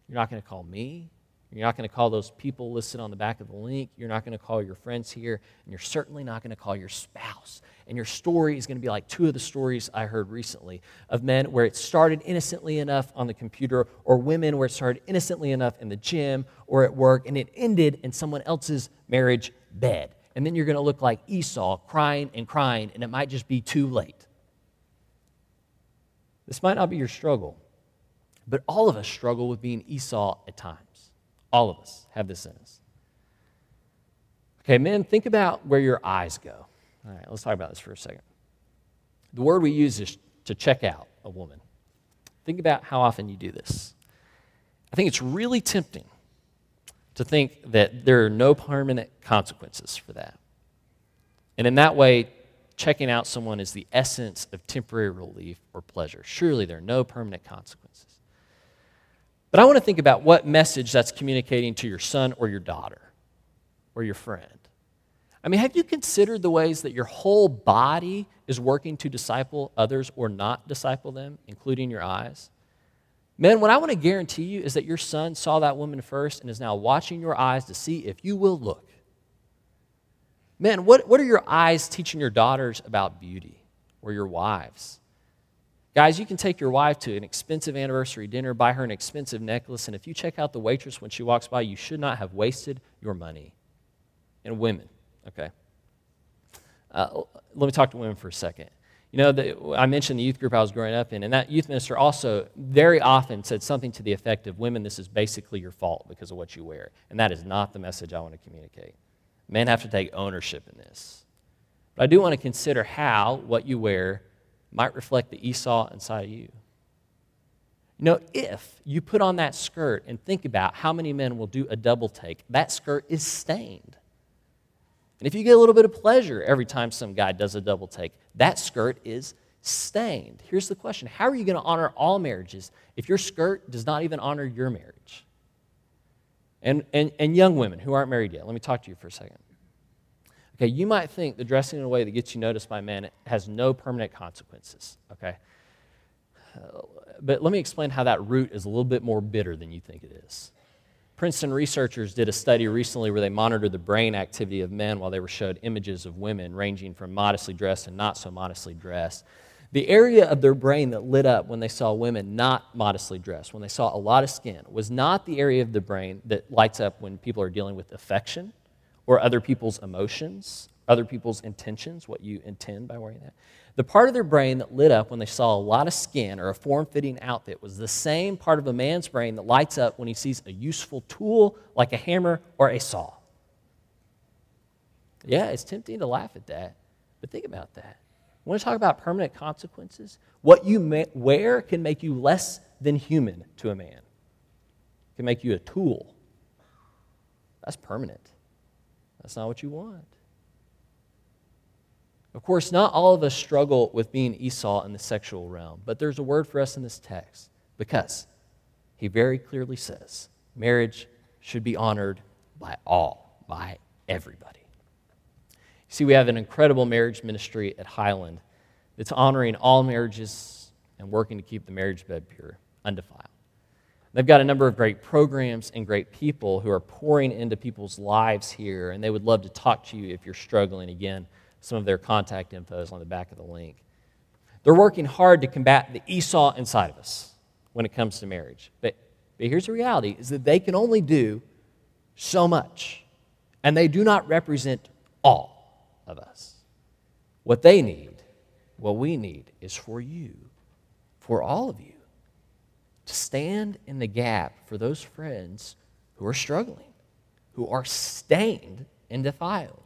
You're 0.08 0.16
not 0.16 0.30
going 0.30 0.40
to 0.40 0.48
call 0.48 0.62
me. 0.62 1.10
You're 1.52 1.64
not 1.64 1.76
going 1.76 1.88
to 1.88 1.94
call 1.94 2.10
those 2.10 2.30
people 2.32 2.72
listed 2.72 3.00
on 3.00 3.10
the 3.10 3.16
back 3.16 3.40
of 3.40 3.48
the 3.48 3.56
link. 3.56 3.90
You're 3.96 4.08
not 4.08 4.24
going 4.24 4.36
to 4.36 4.42
call 4.42 4.62
your 4.62 4.74
friends 4.74 5.10
here. 5.10 5.40
And 5.64 5.72
you're 5.72 5.78
certainly 5.78 6.24
not 6.24 6.42
going 6.42 6.50
to 6.50 6.56
call 6.56 6.76
your 6.76 6.88
spouse. 6.88 7.62
And 7.88 7.96
your 7.96 8.04
story 8.04 8.58
is 8.58 8.66
going 8.66 8.76
to 8.76 8.82
be 8.82 8.90
like 8.90 9.08
two 9.08 9.26
of 9.26 9.32
the 9.32 9.40
stories 9.40 9.88
I 9.94 10.04
heard 10.04 10.30
recently 10.30 10.82
of 11.08 11.24
men 11.24 11.50
where 11.50 11.64
it 11.64 11.74
started 11.74 12.20
innocently 12.24 12.78
enough 12.78 13.10
on 13.16 13.26
the 13.26 13.34
computer, 13.34 13.86
or 14.04 14.18
women 14.18 14.58
where 14.58 14.66
it 14.66 14.72
started 14.72 15.02
innocently 15.06 15.52
enough 15.52 15.80
in 15.80 15.88
the 15.88 15.96
gym 15.96 16.44
or 16.66 16.84
at 16.84 16.94
work, 16.94 17.26
and 17.26 17.36
it 17.36 17.48
ended 17.56 17.98
in 18.02 18.12
someone 18.12 18.42
else's 18.42 18.90
marriage 19.08 19.52
bed. 19.72 20.14
And 20.36 20.44
then 20.44 20.54
you're 20.54 20.66
going 20.66 20.76
to 20.76 20.82
look 20.82 21.00
like 21.00 21.20
Esau, 21.26 21.78
crying 21.78 22.30
and 22.34 22.46
crying, 22.46 22.90
and 22.94 23.02
it 23.02 23.08
might 23.08 23.30
just 23.30 23.48
be 23.48 23.60
too 23.60 23.88
late. 23.88 24.26
This 26.46 26.62
might 26.62 26.74
not 26.74 26.90
be 26.90 26.96
your 26.96 27.08
struggle, 27.08 27.56
but 28.46 28.62
all 28.68 28.88
of 28.88 28.96
us 28.96 29.08
struggle 29.08 29.48
with 29.48 29.60
being 29.60 29.82
Esau 29.88 30.38
at 30.46 30.56
times. 30.56 31.10
All 31.52 31.70
of 31.70 31.78
us 31.78 32.06
have 32.10 32.28
this 32.28 32.44
in 32.44 32.52
us. 32.52 32.80
Okay, 34.60 34.76
men, 34.76 35.04
think 35.04 35.24
about 35.24 35.66
where 35.66 35.80
your 35.80 36.00
eyes 36.04 36.36
go. 36.36 36.66
All 37.08 37.14
right, 37.14 37.24
let's 37.30 37.42
talk 37.42 37.54
about 37.54 37.70
this 37.70 37.78
for 37.78 37.92
a 37.92 37.96
second. 37.96 38.20
The 39.32 39.42
word 39.42 39.62
we 39.62 39.70
use 39.70 39.98
is 40.00 40.18
to 40.44 40.54
check 40.54 40.84
out 40.84 41.08
a 41.24 41.30
woman. 41.30 41.60
Think 42.44 42.60
about 42.60 42.84
how 42.84 43.00
often 43.00 43.28
you 43.28 43.36
do 43.36 43.50
this. 43.50 43.94
I 44.92 44.96
think 44.96 45.08
it's 45.08 45.22
really 45.22 45.60
tempting 45.60 46.04
to 47.14 47.24
think 47.24 47.72
that 47.72 48.04
there 48.04 48.24
are 48.24 48.30
no 48.30 48.54
permanent 48.54 49.10
consequences 49.22 49.96
for 49.96 50.12
that. 50.14 50.38
And 51.56 51.66
in 51.66 51.74
that 51.76 51.96
way, 51.96 52.28
checking 52.76 53.10
out 53.10 53.26
someone 53.26 53.58
is 53.58 53.72
the 53.72 53.86
essence 53.92 54.46
of 54.52 54.66
temporary 54.66 55.10
relief 55.10 55.58
or 55.74 55.82
pleasure. 55.82 56.22
Surely 56.24 56.64
there 56.64 56.78
are 56.78 56.82
no 56.82 57.04
permanent 57.04 57.44
consequences. 57.44 58.06
But 59.50 59.60
I 59.60 59.64
want 59.64 59.76
to 59.76 59.80
think 59.80 59.98
about 59.98 60.22
what 60.22 60.46
message 60.46 60.92
that's 60.92 61.10
communicating 61.10 61.74
to 61.76 61.88
your 61.88 61.98
son 61.98 62.34
or 62.36 62.48
your 62.48 62.60
daughter 62.60 63.00
or 63.94 64.04
your 64.04 64.14
friend. 64.14 64.57
I 65.42 65.48
mean, 65.48 65.60
have 65.60 65.76
you 65.76 65.84
considered 65.84 66.42
the 66.42 66.50
ways 66.50 66.82
that 66.82 66.92
your 66.92 67.04
whole 67.04 67.48
body 67.48 68.26
is 68.46 68.58
working 68.58 68.96
to 68.98 69.08
disciple 69.08 69.72
others 69.76 70.10
or 70.16 70.28
not 70.28 70.66
disciple 70.66 71.12
them, 71.12 71.38
including 71.46 71.90
your 71.90 72.02
eyes? 72.02 72.50
Men, 73.36 73.60
what 73.60 73.70
I 73.70 73.76
want 73.76 73.90
to 73.90 73.96
guarantee 73.96 74.42
you 74.42 74.60
is 74.60 74.74
that 74.74 74.84
your 74.84 74.96
son 74.96 75.36
saw 75.36 75.60
that 75.60 75.76
woman 75.76 76.00
first 76.00 76.40
and 76.40 76.50
is 76.50 76.58
now 76.58 76.74
watching 76.74 77.20
your 77.20 77.38
eyes 77.38 77.66
to 77.66 77.74
see 77.74 78.00
if 78.00 78.24
you 78.24 78.34
will 78.34 78.58
look. 78.58 78.88
Men, 80.58 80.84
what, 80.84 81.06
what 81.06 81.20
are 81.20 81.24
your 81.24 81.44
eyes 81.46 81.88
teaching 81.88 82.20
your 82.20 82.30
daughters 82.30 82.82
about 82.84 83.20
beauty 83.20 83.62
or 84.02 84.12
your 84.12 84.26
wives? 84.26 84.98
Guys, 85.94 86.18
you 86.18 86.26
can 86.26 86.36
take 86.36 86.60
your 86.60 86.70
wife 86.70 86.98
to 87.00 87.16
an 87.16 87.22
expensive 87.22 87.76
anniversary 87.76 88.26
dinner, 88.26 88.54
buy 88.54 88.72
her 88.72 88.82
an 88.82 88.90
expensive 88.90 89.40
necklace, 89.40 89.86
and 89.86 89.94
if 89.94 90.06
you 90.06 90.14
check 90.14 90.38
out 90.38 90.52
the 90.52 90.60
waitress 90.60 91.00
when 91.00 91.10
she 91.10 91.22
walks 91.22 91.46
by, 91.46 91.60
you 91.60 91.76
should 91.76 92.00
not 92.00 92.18
have 92.18 92.34
wasted 92.34 92.80
your 93.00 93.14
money. 93.14 93.54
And 94.44 94.58
women, 94.58 94.88
okay? 95.28 95.50
Uh, 96.90 97.22
let 97.54 97.66
me 97.66 97.72
talk 97.72 97.90
to 97.92 97.96
women 97.96 98.16
for 98.16 98.28
a 98.28 98.32
second. 98.32 98.70
You 99.10 99.18
know, 99.18 99.32
the, 99.32 99.74
I 99.74 99.86
mentioned 99.86 100.18
the 100.18 100.24
youth 100.24 100.38
group 100.38 100.52
I 100.52 100.60
was 100.60 100.70
growing 100.70 100.94
up 100.94 101.12
in, 101.12 101.22
and 101.22 101.32
that 101.32 101.50
youth 101.50 101.68
minister 101.68 101.96
also 101.96 102.48
very 102.56 103.00
often 103.00 103.42
said 103.42 103.62
something 103.62 103.90
to 103.92 104.02
the 104.02 104.12
effect 104.12 104.46
of, 104.46 104.58
Women, 104.58 104.82
this 104.82 104.98
is 104.98 105.08
basically 105.08 105.60
your 105.60 105.70
fault 105.70 106.06
because 106.08 106.30
of 106.30 106.36
what 106.36 106.56
you 106.56 106.64
wear. 106.64 106.90
And 107.08 107.18
that 107.18 107.32
is 107.32 107.44
not 107.44 107.72
the 107.72 107.78
message 107.78 108.12
I 108.12 108.20
want 108.20 108.32
to 108.32 108.38
communicate. 108.38 108.94
Men 109.48 109.66
have 109.66 109.82
to 109.82 109.88
take 109.88 110.10
ownership 110.12 110.68
in 110.70 110.76
this. 110.76 111.24
But 111.94 112.04
I 112.04 112.06
do 112.06 112.20
want 112.20 112.34
to 112.34 112.40
consider 112.40 112.84
how 112.84 113.36
what 113.46 113.66
you 113.66 113.78
wear 113.78 114.22
might 114.72 114.94
reflect 114.94 115.30
the 115.30 115.48
Esau 115.48 115.88
inside 115.90 116.24
of 116.24 116.30
you. 116.30 116.48
You 117.98 118.04
know, 118.04 118.20
if 118.34 118.80
you 118.84 119.00
put 119.00 119.22
on 119.22 119.36
that 119.36 119.54
skirt 119.54 120.04
and 120.06 120.22
think 120.22 120.44
about 120.44 120.74
how 120.74 120.92
many 120.92 121.12
men 121.12 121.38
will 121.38 121.46
do 121.46 121.66
a 121.70 121.76
double 121.76 122.08
take, 122.08 122.44
that 122.50 122.70
skirt 122.70 123.04
is 123.08 123.26
stained. 123.26 123.96
And 125.20 125.26
if 125.26 125.34
you 125.34 125.42
get 125.42 125.56
a 125.56 125.58
little 125.58 125.74
bit 125.74 125.84
of 125.84 125.92
pleasure 125.92 126.42
every 126.42 126.64
time 126.64 126.90
some 126.90 127.14
guy 127.14 127.32
does 127.32 127.54
a 127.54 127.60
double 127.60 127.88
take, 127.88 128.12
that 128.36 128.58
skirt 128.58 128.98
is 129.04 129.34
stained. 129.62 130.42
Here's 130.48 130.68
the 130.68 130.74
question 130.74 131.08
How 131.08 131.28
are 131.28 131.34
you 131.34 131.44
going 131.44 131.56
to 131.56 131.62
honor 131.62 131.92
all 131.96 132.18
marriages 132.18 132.70
if 132.96 133.08
your 133.08 133.18
skirt 133.18 133.70
does 133.70 133.86
not 133.86 134.02
even 134.02 134.20
honor 134.20 134.44
your 134.44 134.70
marriage? 134.70 135.26
And, 136.62 136.84
and, 136.92 137.12
and 137.18 137.36
young 137.36 137.56
women 137.56 137.78
who 137.78 137.92
aren't 137.92 138.10
married 138.10 138.32
yet, 138.32 138.46
let 138.46 138.52
me 138.52 138.60
talk 138.60 138.82
to 138.82 138.90
you 138.90 138.96
for 138.96 139.06
a 139.06 139.12
second. 139.12 139.38
Okay, 140.56 140.66
you 140.66 140.88
might 140.88 141.08
think 141.08 141.36
the 141.36 141.44
dressing 141.44 141.78
in 141.78 141.84
a 141.84 141.88
way 141.88 142.02
that 142.02 142.10
gets 142.10 142.34
you 142.34 142.40
noticed 142.40 142.68
by 142.68 142.80
men 142.80 143.10
has 143.26 143.48
no 143.48 143.72
permanent 143.72 144.12
consequences, 144.12 144.98
okay? 145.12 145.36
Uh, 146.56 146.80
but 147.20 147.42
let 147.42 147.52
me 147.52 147.60
explain 147.60 147.90
how 147.90 148.02
that 148.04 148.24
root 148.26 148.50
is 148.52 148.64
a 148.64 148.68
little 148.68 148.84
bit 148.84 149.04
more 149.04 149.20
bitter 149.20 149.54
than 149.54 149.70
you 149.70 149.80
think 149.80 150.02
it 150.02 150.24
is. 150.24 150.50
Princeton 151.18 151.52
researchers 151.52 152.14
did 152.14 152.28
a 152.28 152.32
study 152.32 152.68
recently 152.68 153.10
where 153.10 153.20
they 153.20 153.28
monitored 153.28 153.72
the 153.72 153.78
brain 153.78 154.14
activity 154.14 154.60
of 154.60 154.70
men 154.70 155.00
while 155.00 155.10
they 155.10 155.18
were 155.18 155.26
showed 155.26 155.58
images 155.62 156.06
of 156.06 156.16
women 156.16 156.54
ranging 156.54 156.94
from 156.94 157.12
modestly 157.12 157.52
dressed 157.52 157.88
and 157.88 157.96
not 157.96 158.16
so 158.16 158.30
modestly 158.30 158.72
dressed. 158.72 159.24
The 159.72 159.88
area 159.88 160.30
of 160.30 160.40
their 160.40 160.54
brain 160.54 160.90
that 160.90 161.02
lit 161.02 161.26
up 161.26 161.48
when 161.48 161.58
they 161.58 161.66
saw 161.66 161.92
women 161.92 162.36
not 162.36 162.72
modestly 162.72 163.18
dressed, 163.18 163.52
when 163.52 163.62
they 163.62 163.68
saw 163.68 163.92
a 163.92 163.98
lot 163.98 164.22
of 164.22 164.30
skin, 164.30 164.62
was 164.68 164.92
not 164.92 165.26
the 165.26 165.40
area 165.40 165.60
of 165.60 165.72
the 165.72 165.80
brain 165.80 166.22
that 166.26 166.48
lights 166.52 166.78
up 166.78 167.00
when 167.02 167.18
people 167.18 167.42
are 167.42 167.50
dealing 167.50 167.74
with 167.74 167.90
affection 167.90 168.52
or 169.08 169.20
other 169.20 169.40
people's 169.40 169.80
emotions, 169.80 170.68
other 170.86 171.04
people's 171.04 171.40
intentions, 171.40 172.06
what 172.06 172.22
you 172.22 172.40
intend 172.44 172.86
by 172.86 172.96
wearing 172.96 173.18
that. 173.24 173.34
The 173.78 173.84
part 173.84 174.08
of 174.08 174.12
their 174.12 174.24
brain 174.24 174.58
that 174.58 174.74
lit 174.74 174.90
up 174.90 175.08
when 175.08 175.20
they 175.20 175.26
saw 175.26 175.54
a 175.54 175.56
lot 175.56 175.86
of 175.86 175.94
skin 175.94 176.40
or 176.40 176.48
a 176.48 176.54
form 176.54 176.84
fitting 176.84 177.16
outfit 177.22 177.62
was 177.62 177.78
the 177.78 177.86
same 177.86 178.36
part 178.36 178.58
of 178.58 178.66
a 178.66 178.72
man's 178.72 179.06
brain 179.06 179.36
that 179.36 179.42
lights 179.42 179.78
up 179.78 180.00
when 180.00 180.08
he 180.08 180.14
sees 180.14 180.42
a 180.46 180.50
useful 180.50 181.02
tool 181.02 181.56
like 181.76 181.92
a 181.92 181.96
hammer 181.96 182.42
or 182.58 182.70
a 182.70 182.80
saw. 182.80 183.14
Yeah, 185.24 185.44
it's 185.50 185.62
tempting 185.62 186.00
to 186.00 186.06
laugh 186.08 186.32
at 186.34 186.48
that, 186.48 186.74
but 187.20 187.30
think 187.30 187.44
about 187.44 187.72
that. 187.74 188.00
Want 188.44 188.60
to 188.60 188.64
talk 188.64 188.74
about 188.74 188.98
permanent 188.98 189.32
consequences? 189.32 190.18
What 190.40 190.64
you 190.64 191.06
wear 191.14 191.62
can 191.62 191.80
make 191.80 192.02
you 192.02 192.14
less 192.14 192.58
than 192.80 192.96
human 192.96 193.44
to 193.58 193.70
a 193.70 193.76
man, 193.76 194.00
can 195.14 195.24
make 195.24 195.44
you 195.44 195.54
a 195.54 195.58
tool. 195.60 196.16
That's 197.64 197.76
permanent. 197.76 198.32
That's 199.22 199.36
not 199.36 199.46
what 199.46 199.62
you 199.62 199.70
want. 199.70 200.17
Of 202.34 202.42
course, 202.42 202.72
not 202.72 202.92
all 202.92 203.14
of 203.14 203.22
us 203.22 203.34
struggle 203.34 203.90
with 203.92 204.12
being 204.12 204.34
Esau 204.34 204.84
in 204.84 204.92
the 204.92 204.98
sexual 204.98 205.48
realm, 205.48 205.80
but 205.84 205.98
there's 205.98 206.18
a 206.18 206.22
word 206.22 206.46
for 206.46 206.60
us 206.60 206.76
in 206.76 206.82
this 206.82 206.98
text 206.98 207.50
because 207.78 208.26
he 208.96 209.08
very 209.08 209.38
clearly 209.38 209.76
says 209.76 210.28
marriage 210.54 211.08
should 211.40 211.64
be 211.64 211.76
honored 211.76 212.20
by 212.58 212.76
all, 212.86 213.44
by 213.48 213.78
everybody. 214.08 214.60
You 214.60 215.56
See, 215.88 216.04
we 216.04 216.12
have 216.12 216.28
an 216.28 216.36
incredible 216.36 216.84
marriage 216.84 217.24
ministry 217.24 217.78
at 217.78 217.86
Highland 217.86 218.40
that's 218.96 219.12
honoring 219.12 219.56
all 219.56 219.82
marriages 219.82 220.72
and 220.98 221.10
working 221.10 221.38
to 221.38 221.42
keep 221.42 221.64
the 221.64 221.72
marriage 221.72 222.06
bed 222.06 222.28
pure, 222.28 222.58
undefiled. 222.84 223.22
They've 224.12 224.26
got 224.26 224.40
a 224.40 224.44
number 224.44 224.66
of 224.66 224.76
great 224.76 225.02
programs 225.02 225.70
and 225.74 225.86
great 225.86 226.10
people 226.10 226.60
who 226.60 226.70
are 226.70 226.80
pouring 226.80 227.30
into 227.30 227.56
people's 227.56 227.98
lives 227.98 228.50
here, 228.50 228.90
and 228.90 229.02
they 229.02 229.10
would 229.10 229.24
love 229.24 229.42
to 229.42 229.48
talk 229.48 229.84
to 229.86 229.96
you 229.96 230.12
if 230.12 230.24
you're 230.24 230.34
struggling. 230.34 230.90
Again, 230.90 231.26
some 231.60 231.78
of 231.78 231.84
their 231.84 231.98
contact 231.98 232.52
info 232.52 232.80
is 232.80 232.92
on 232.92 233.00
the 233.00 233.06
back 233.06 233.30
of 233.30 233.38
the 233.38 233.44
link. 233.44 233.76
They're 234.62 234.74
working 234.74 235.04
hard 235.04 235.40
to 235.42 235.46
combat 235.46 235.92
the 235.92 236.02
Esau 236.06 236.54
inside 236.56 236.90
of 236.90 236.98
us 236.98 237.32
when 237.72 237.86
it 237.86 237.94
comes 237.94 238.20
to 238.20 238.26
marriage. 238.26 238.70
But, 238.80 238.96
but 239.38 239.46
here's 239.46 239.66
the 239.66 239.72
reality 239.72 240.16
is 240.18 240.28
that 240.28 240.44
they 240.44 240.60
can 240.60 240.74
only 240.74 241.00
do 241.00 241.42
so 242.16 242.48
much, 242.48 243.04
and 243.62 243.76
they 243.76 243.88
do 243.88 244.02
not 244.02 244.26
represent 244.28 244.88
all 245.22 245.86
of 246.06 246.18
us. 246.18 246.54
What 247.44 247.62
they 247.62 247.80
need, 247.80 248.14
what 248.76 248.96
we 248.96 249.16
need, 249.16 249.52
is 249.60 249.74
for 249.74 250.00
you, 250.00 250.34
for 251.20 251.42
all 251.42 251.70
of 251.70 251.80
you, 251.80 251.92
to 253.06 253.14
stand 253.14 253.78
in 253.86 254.00
the 254.00 254.06
gap 254.06 254.68
for 254.68 254.76
those 254.76 255.00
friends 255.00 255.76
who 256.16 256.26
are 256.26 256.34
struggling, 256.34 256.92
who 257.52 257.68
are 257.68 257.84
stained 257.84 258.84
and 259.08 259.24
defiled. 259.24 259.82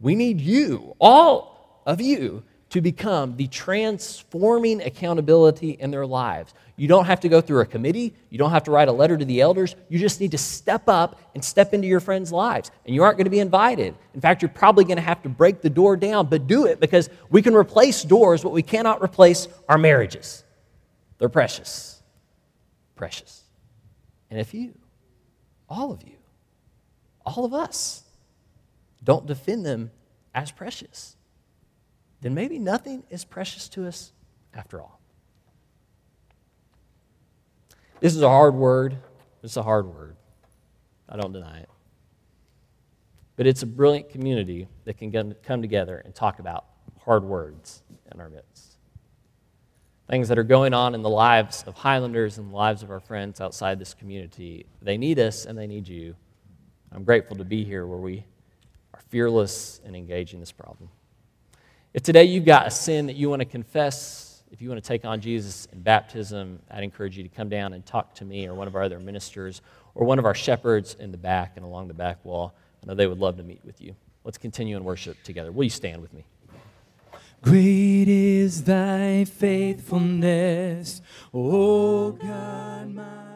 We 0.00 0.14
need 0.14 0.40
you, 0.40 0.94
all 1.00 1.82
of 1.86 2.00
you, 2.00 2.44
to 2.70 2.80
become 2.80 3.36
the 3.36 3.46
transforming 3.46 4.82
accountability 4.82 5.70
in 5.70 5.90
their 5.90 6.06
lives. 6.06 6.52
You 6.76 6.86
don't 6.86 7.06
have 7.06 7.20
to 7.20 7.28
go 7.28 7.40
through 7.40 7.60
a 7.60 7.66
committee. 7.66 8.14
You 8.28 8.38
don't 8.38 8.50
have 8.50 8.64
to 8.64 8.70
write 8.70 8.88
a 8.88 8.92
letter 8.92 9.16
to 9.16 9.24
the 9.24 9.40
elders. 9.40 9.74
You 9.88 9.98
just 9.98 10.20
need 10.20 10.32
to 10.32 10.38
step 10.38 10.86
up 10.86 11.18
and 11.34 11.42
step 11.42 11.72
into 11.72 11.88
your 11.88 11.98
friends' 11.98 12.30
lives. 12.30 12.70
And 12.84 12.94
you 12.94 13.02
aren't 13.02 13.16
going 13.16 13.24
to 13.24 13.30
be 13.30 13.40
invited. 13.40 13.94
In 14.14 14.20
fact, 14.20 14.42
you're 14.42 14.50
probably 14.50 14.84
going 14.84 14.96
to 14.96 15.02
have 15.02 15.22
to 15.22 15.28
break 15.28 15.62
the 15.62 15.70
door 15.70 15.96
down, 15.96 16.26
but 16.26 16.46
do 16.46 16.66
it 16.66 16.78
because 16.78 17.08
we 17.30 17.40
can 17.40 17.54
replace 17.54 18.02
doors, 18.02 18.42
but 18.42 18.52
we 18.52 18.62
cannot 18.62 19.02
replace 19.02 19.48
our 19.68 19.78
marriages. 19.78 20.44
They're 21.18 21.30
precious. 21.30 22.02
Precious. 22.96 23.42
And 24.30 24.38
if 24.38 24.52
you, 24.52 24.74
all 25.68 25.90
of 25.90 26.02
you, 26.02 26.16
all 27.24 27.44
of 27.44 27.54
us, 27.54 28.04
don't 29.08 29.24
defend 29.24 29.64
them 29.64 29.90
as 30.34 30.52
precious, 30.52 31.16
then 32.20 32.34
maybe 32.34 32.58
nothing 32.58 33.04
is 33.08 33.24
precious 33.24 33.66
to 33.70 33.86
us 33.86 34.12
after 34.52 34.82
all. 34.82 35.00
This 38.00 38.14
is 38.14 38.20
a 38.20 38.28
hard 38.28 38.54
word. 38.54 38.98
It's 39.42 39.56
a 39.56 39.62
hard 39.62 39.86
word. 39.86 40.14
I 41.08 41.16
don't 41.16 41.32
deny 41.32 41.60
it. 41.60 41.70
But 43.36 43.46
it's 43.46 43.62
a 43.62 43.66
brilliant 43.66 44.10
community 44.10 44.68
that 44.84 44.98
can 44.98 45.34
come 45.42 45.62
together 45.62 46.02
and 46.04 46.14
talk 46.14 46.38
about 46.38 46.66
hard 47.02 47.24
words 47.24 47.82
in 48.12 48.20
our 48.20 48.28
midst. 48.28 48.76
Things 50.10 50.28
that 50.28 50.38
are 50.38 50.44
going 50.44 50.74
on 50.74 50.94
in 50.94 51.00
the 51.00 51.08
lives 51.08 51.64
of 51.66 51.72
Highlanders 51.72 52.36
and 52.36 52.50
the 52.50 52.54
lives 52.54 52.82
of 52.82 52.90
our 52.90 53.00
friends 53.00 53.40
outside 53.40 53.78
this 53.78 53.94
community. 53.94 54.66
They 54.82 54.98
need 54.98 55.18
us 55.18 55.46
and 55.46 55.56
they 55.56 55.66
need 55.66 55.88
you. 55.88 56.14
I'm 56.92 57.04
grateful 57.04 57.38
to 57.38 57.44
be 57.44 57.64
here 57.64 57.86
where 57.86 57.98
we 57.98 58.26
fearless 59.08 59.80
in 59.84 59.94
engaging 59.94 60.40
this 60.40 60.52
problem. 60.52 60.88
If 61.94 62.02
today 62.02 62.24
you've 62.24 62.44
got 62.44 62.66
a 62.66 62.70
sin 62.70 63.06
that 63.06 63.16
you 63.16 63.30
want 63.30 63.40
to 63.40 63.46
confess, 63.46 64.42
if 64.50 64.62
you 64.62 64.68
want 64.68 64.82
to 64.82 64.86
take 64.86 65.04
on 65.04 65.20
Jesus 65.20 65.66
in 65.72 65.82
baptism, 65.82 66.60
I'd 66.70 66.84
encourage 66.84 67.16
you 67.16 67.22
to 67.22 67.28
come 67.28 67.48
down 67.48 67.72
and 67.72 67.84
talk 67.84 68.14
to 68.16 68.24
me 68.24 68.46
or 68.46 68.54
one 68.54 68.68
of 68.68 68.76
our 68.76 68.82
other 68.82 68.98
ministers 68.98 69.62
or 69.94 70.06
one 70.06 70.18
of 70.18 70.24
our 70.24 70.34
shepherds 70.34 70.94
in 70.98 71.10
the 71.10 71.18
back 71.18 71.52
and 71.56 71.64
along 71.64 71.88
the 71.88 71.94
back 71.94 72.24
wall. 72.24 72.54
I 72.82 72.86
know 72.86 72.94
they 72.94 73.06
would 73.06 73.18
love 73.18 73.36
to 73.38 73.42
meet 73.42 73.60
with 73.64 73.80
you. 73.80 73.94
Let's 74.24 74.38
continue 74.38 74.76
in 74.76 74.84
worship 74.84 75.22
together. 75.22 75.50
Will 75.50 75.64
you 75.64 75.70
stand 75.70 76.02
with 76.02 76.12
me? 76.12 76.24
Great 77.40 78.08
is 78.08 78.64
thy 78.64 79.24
faithfulness, 79.24 81.00
O 81.32 82.12
God, 82.12 82.94
my 82.94 83.27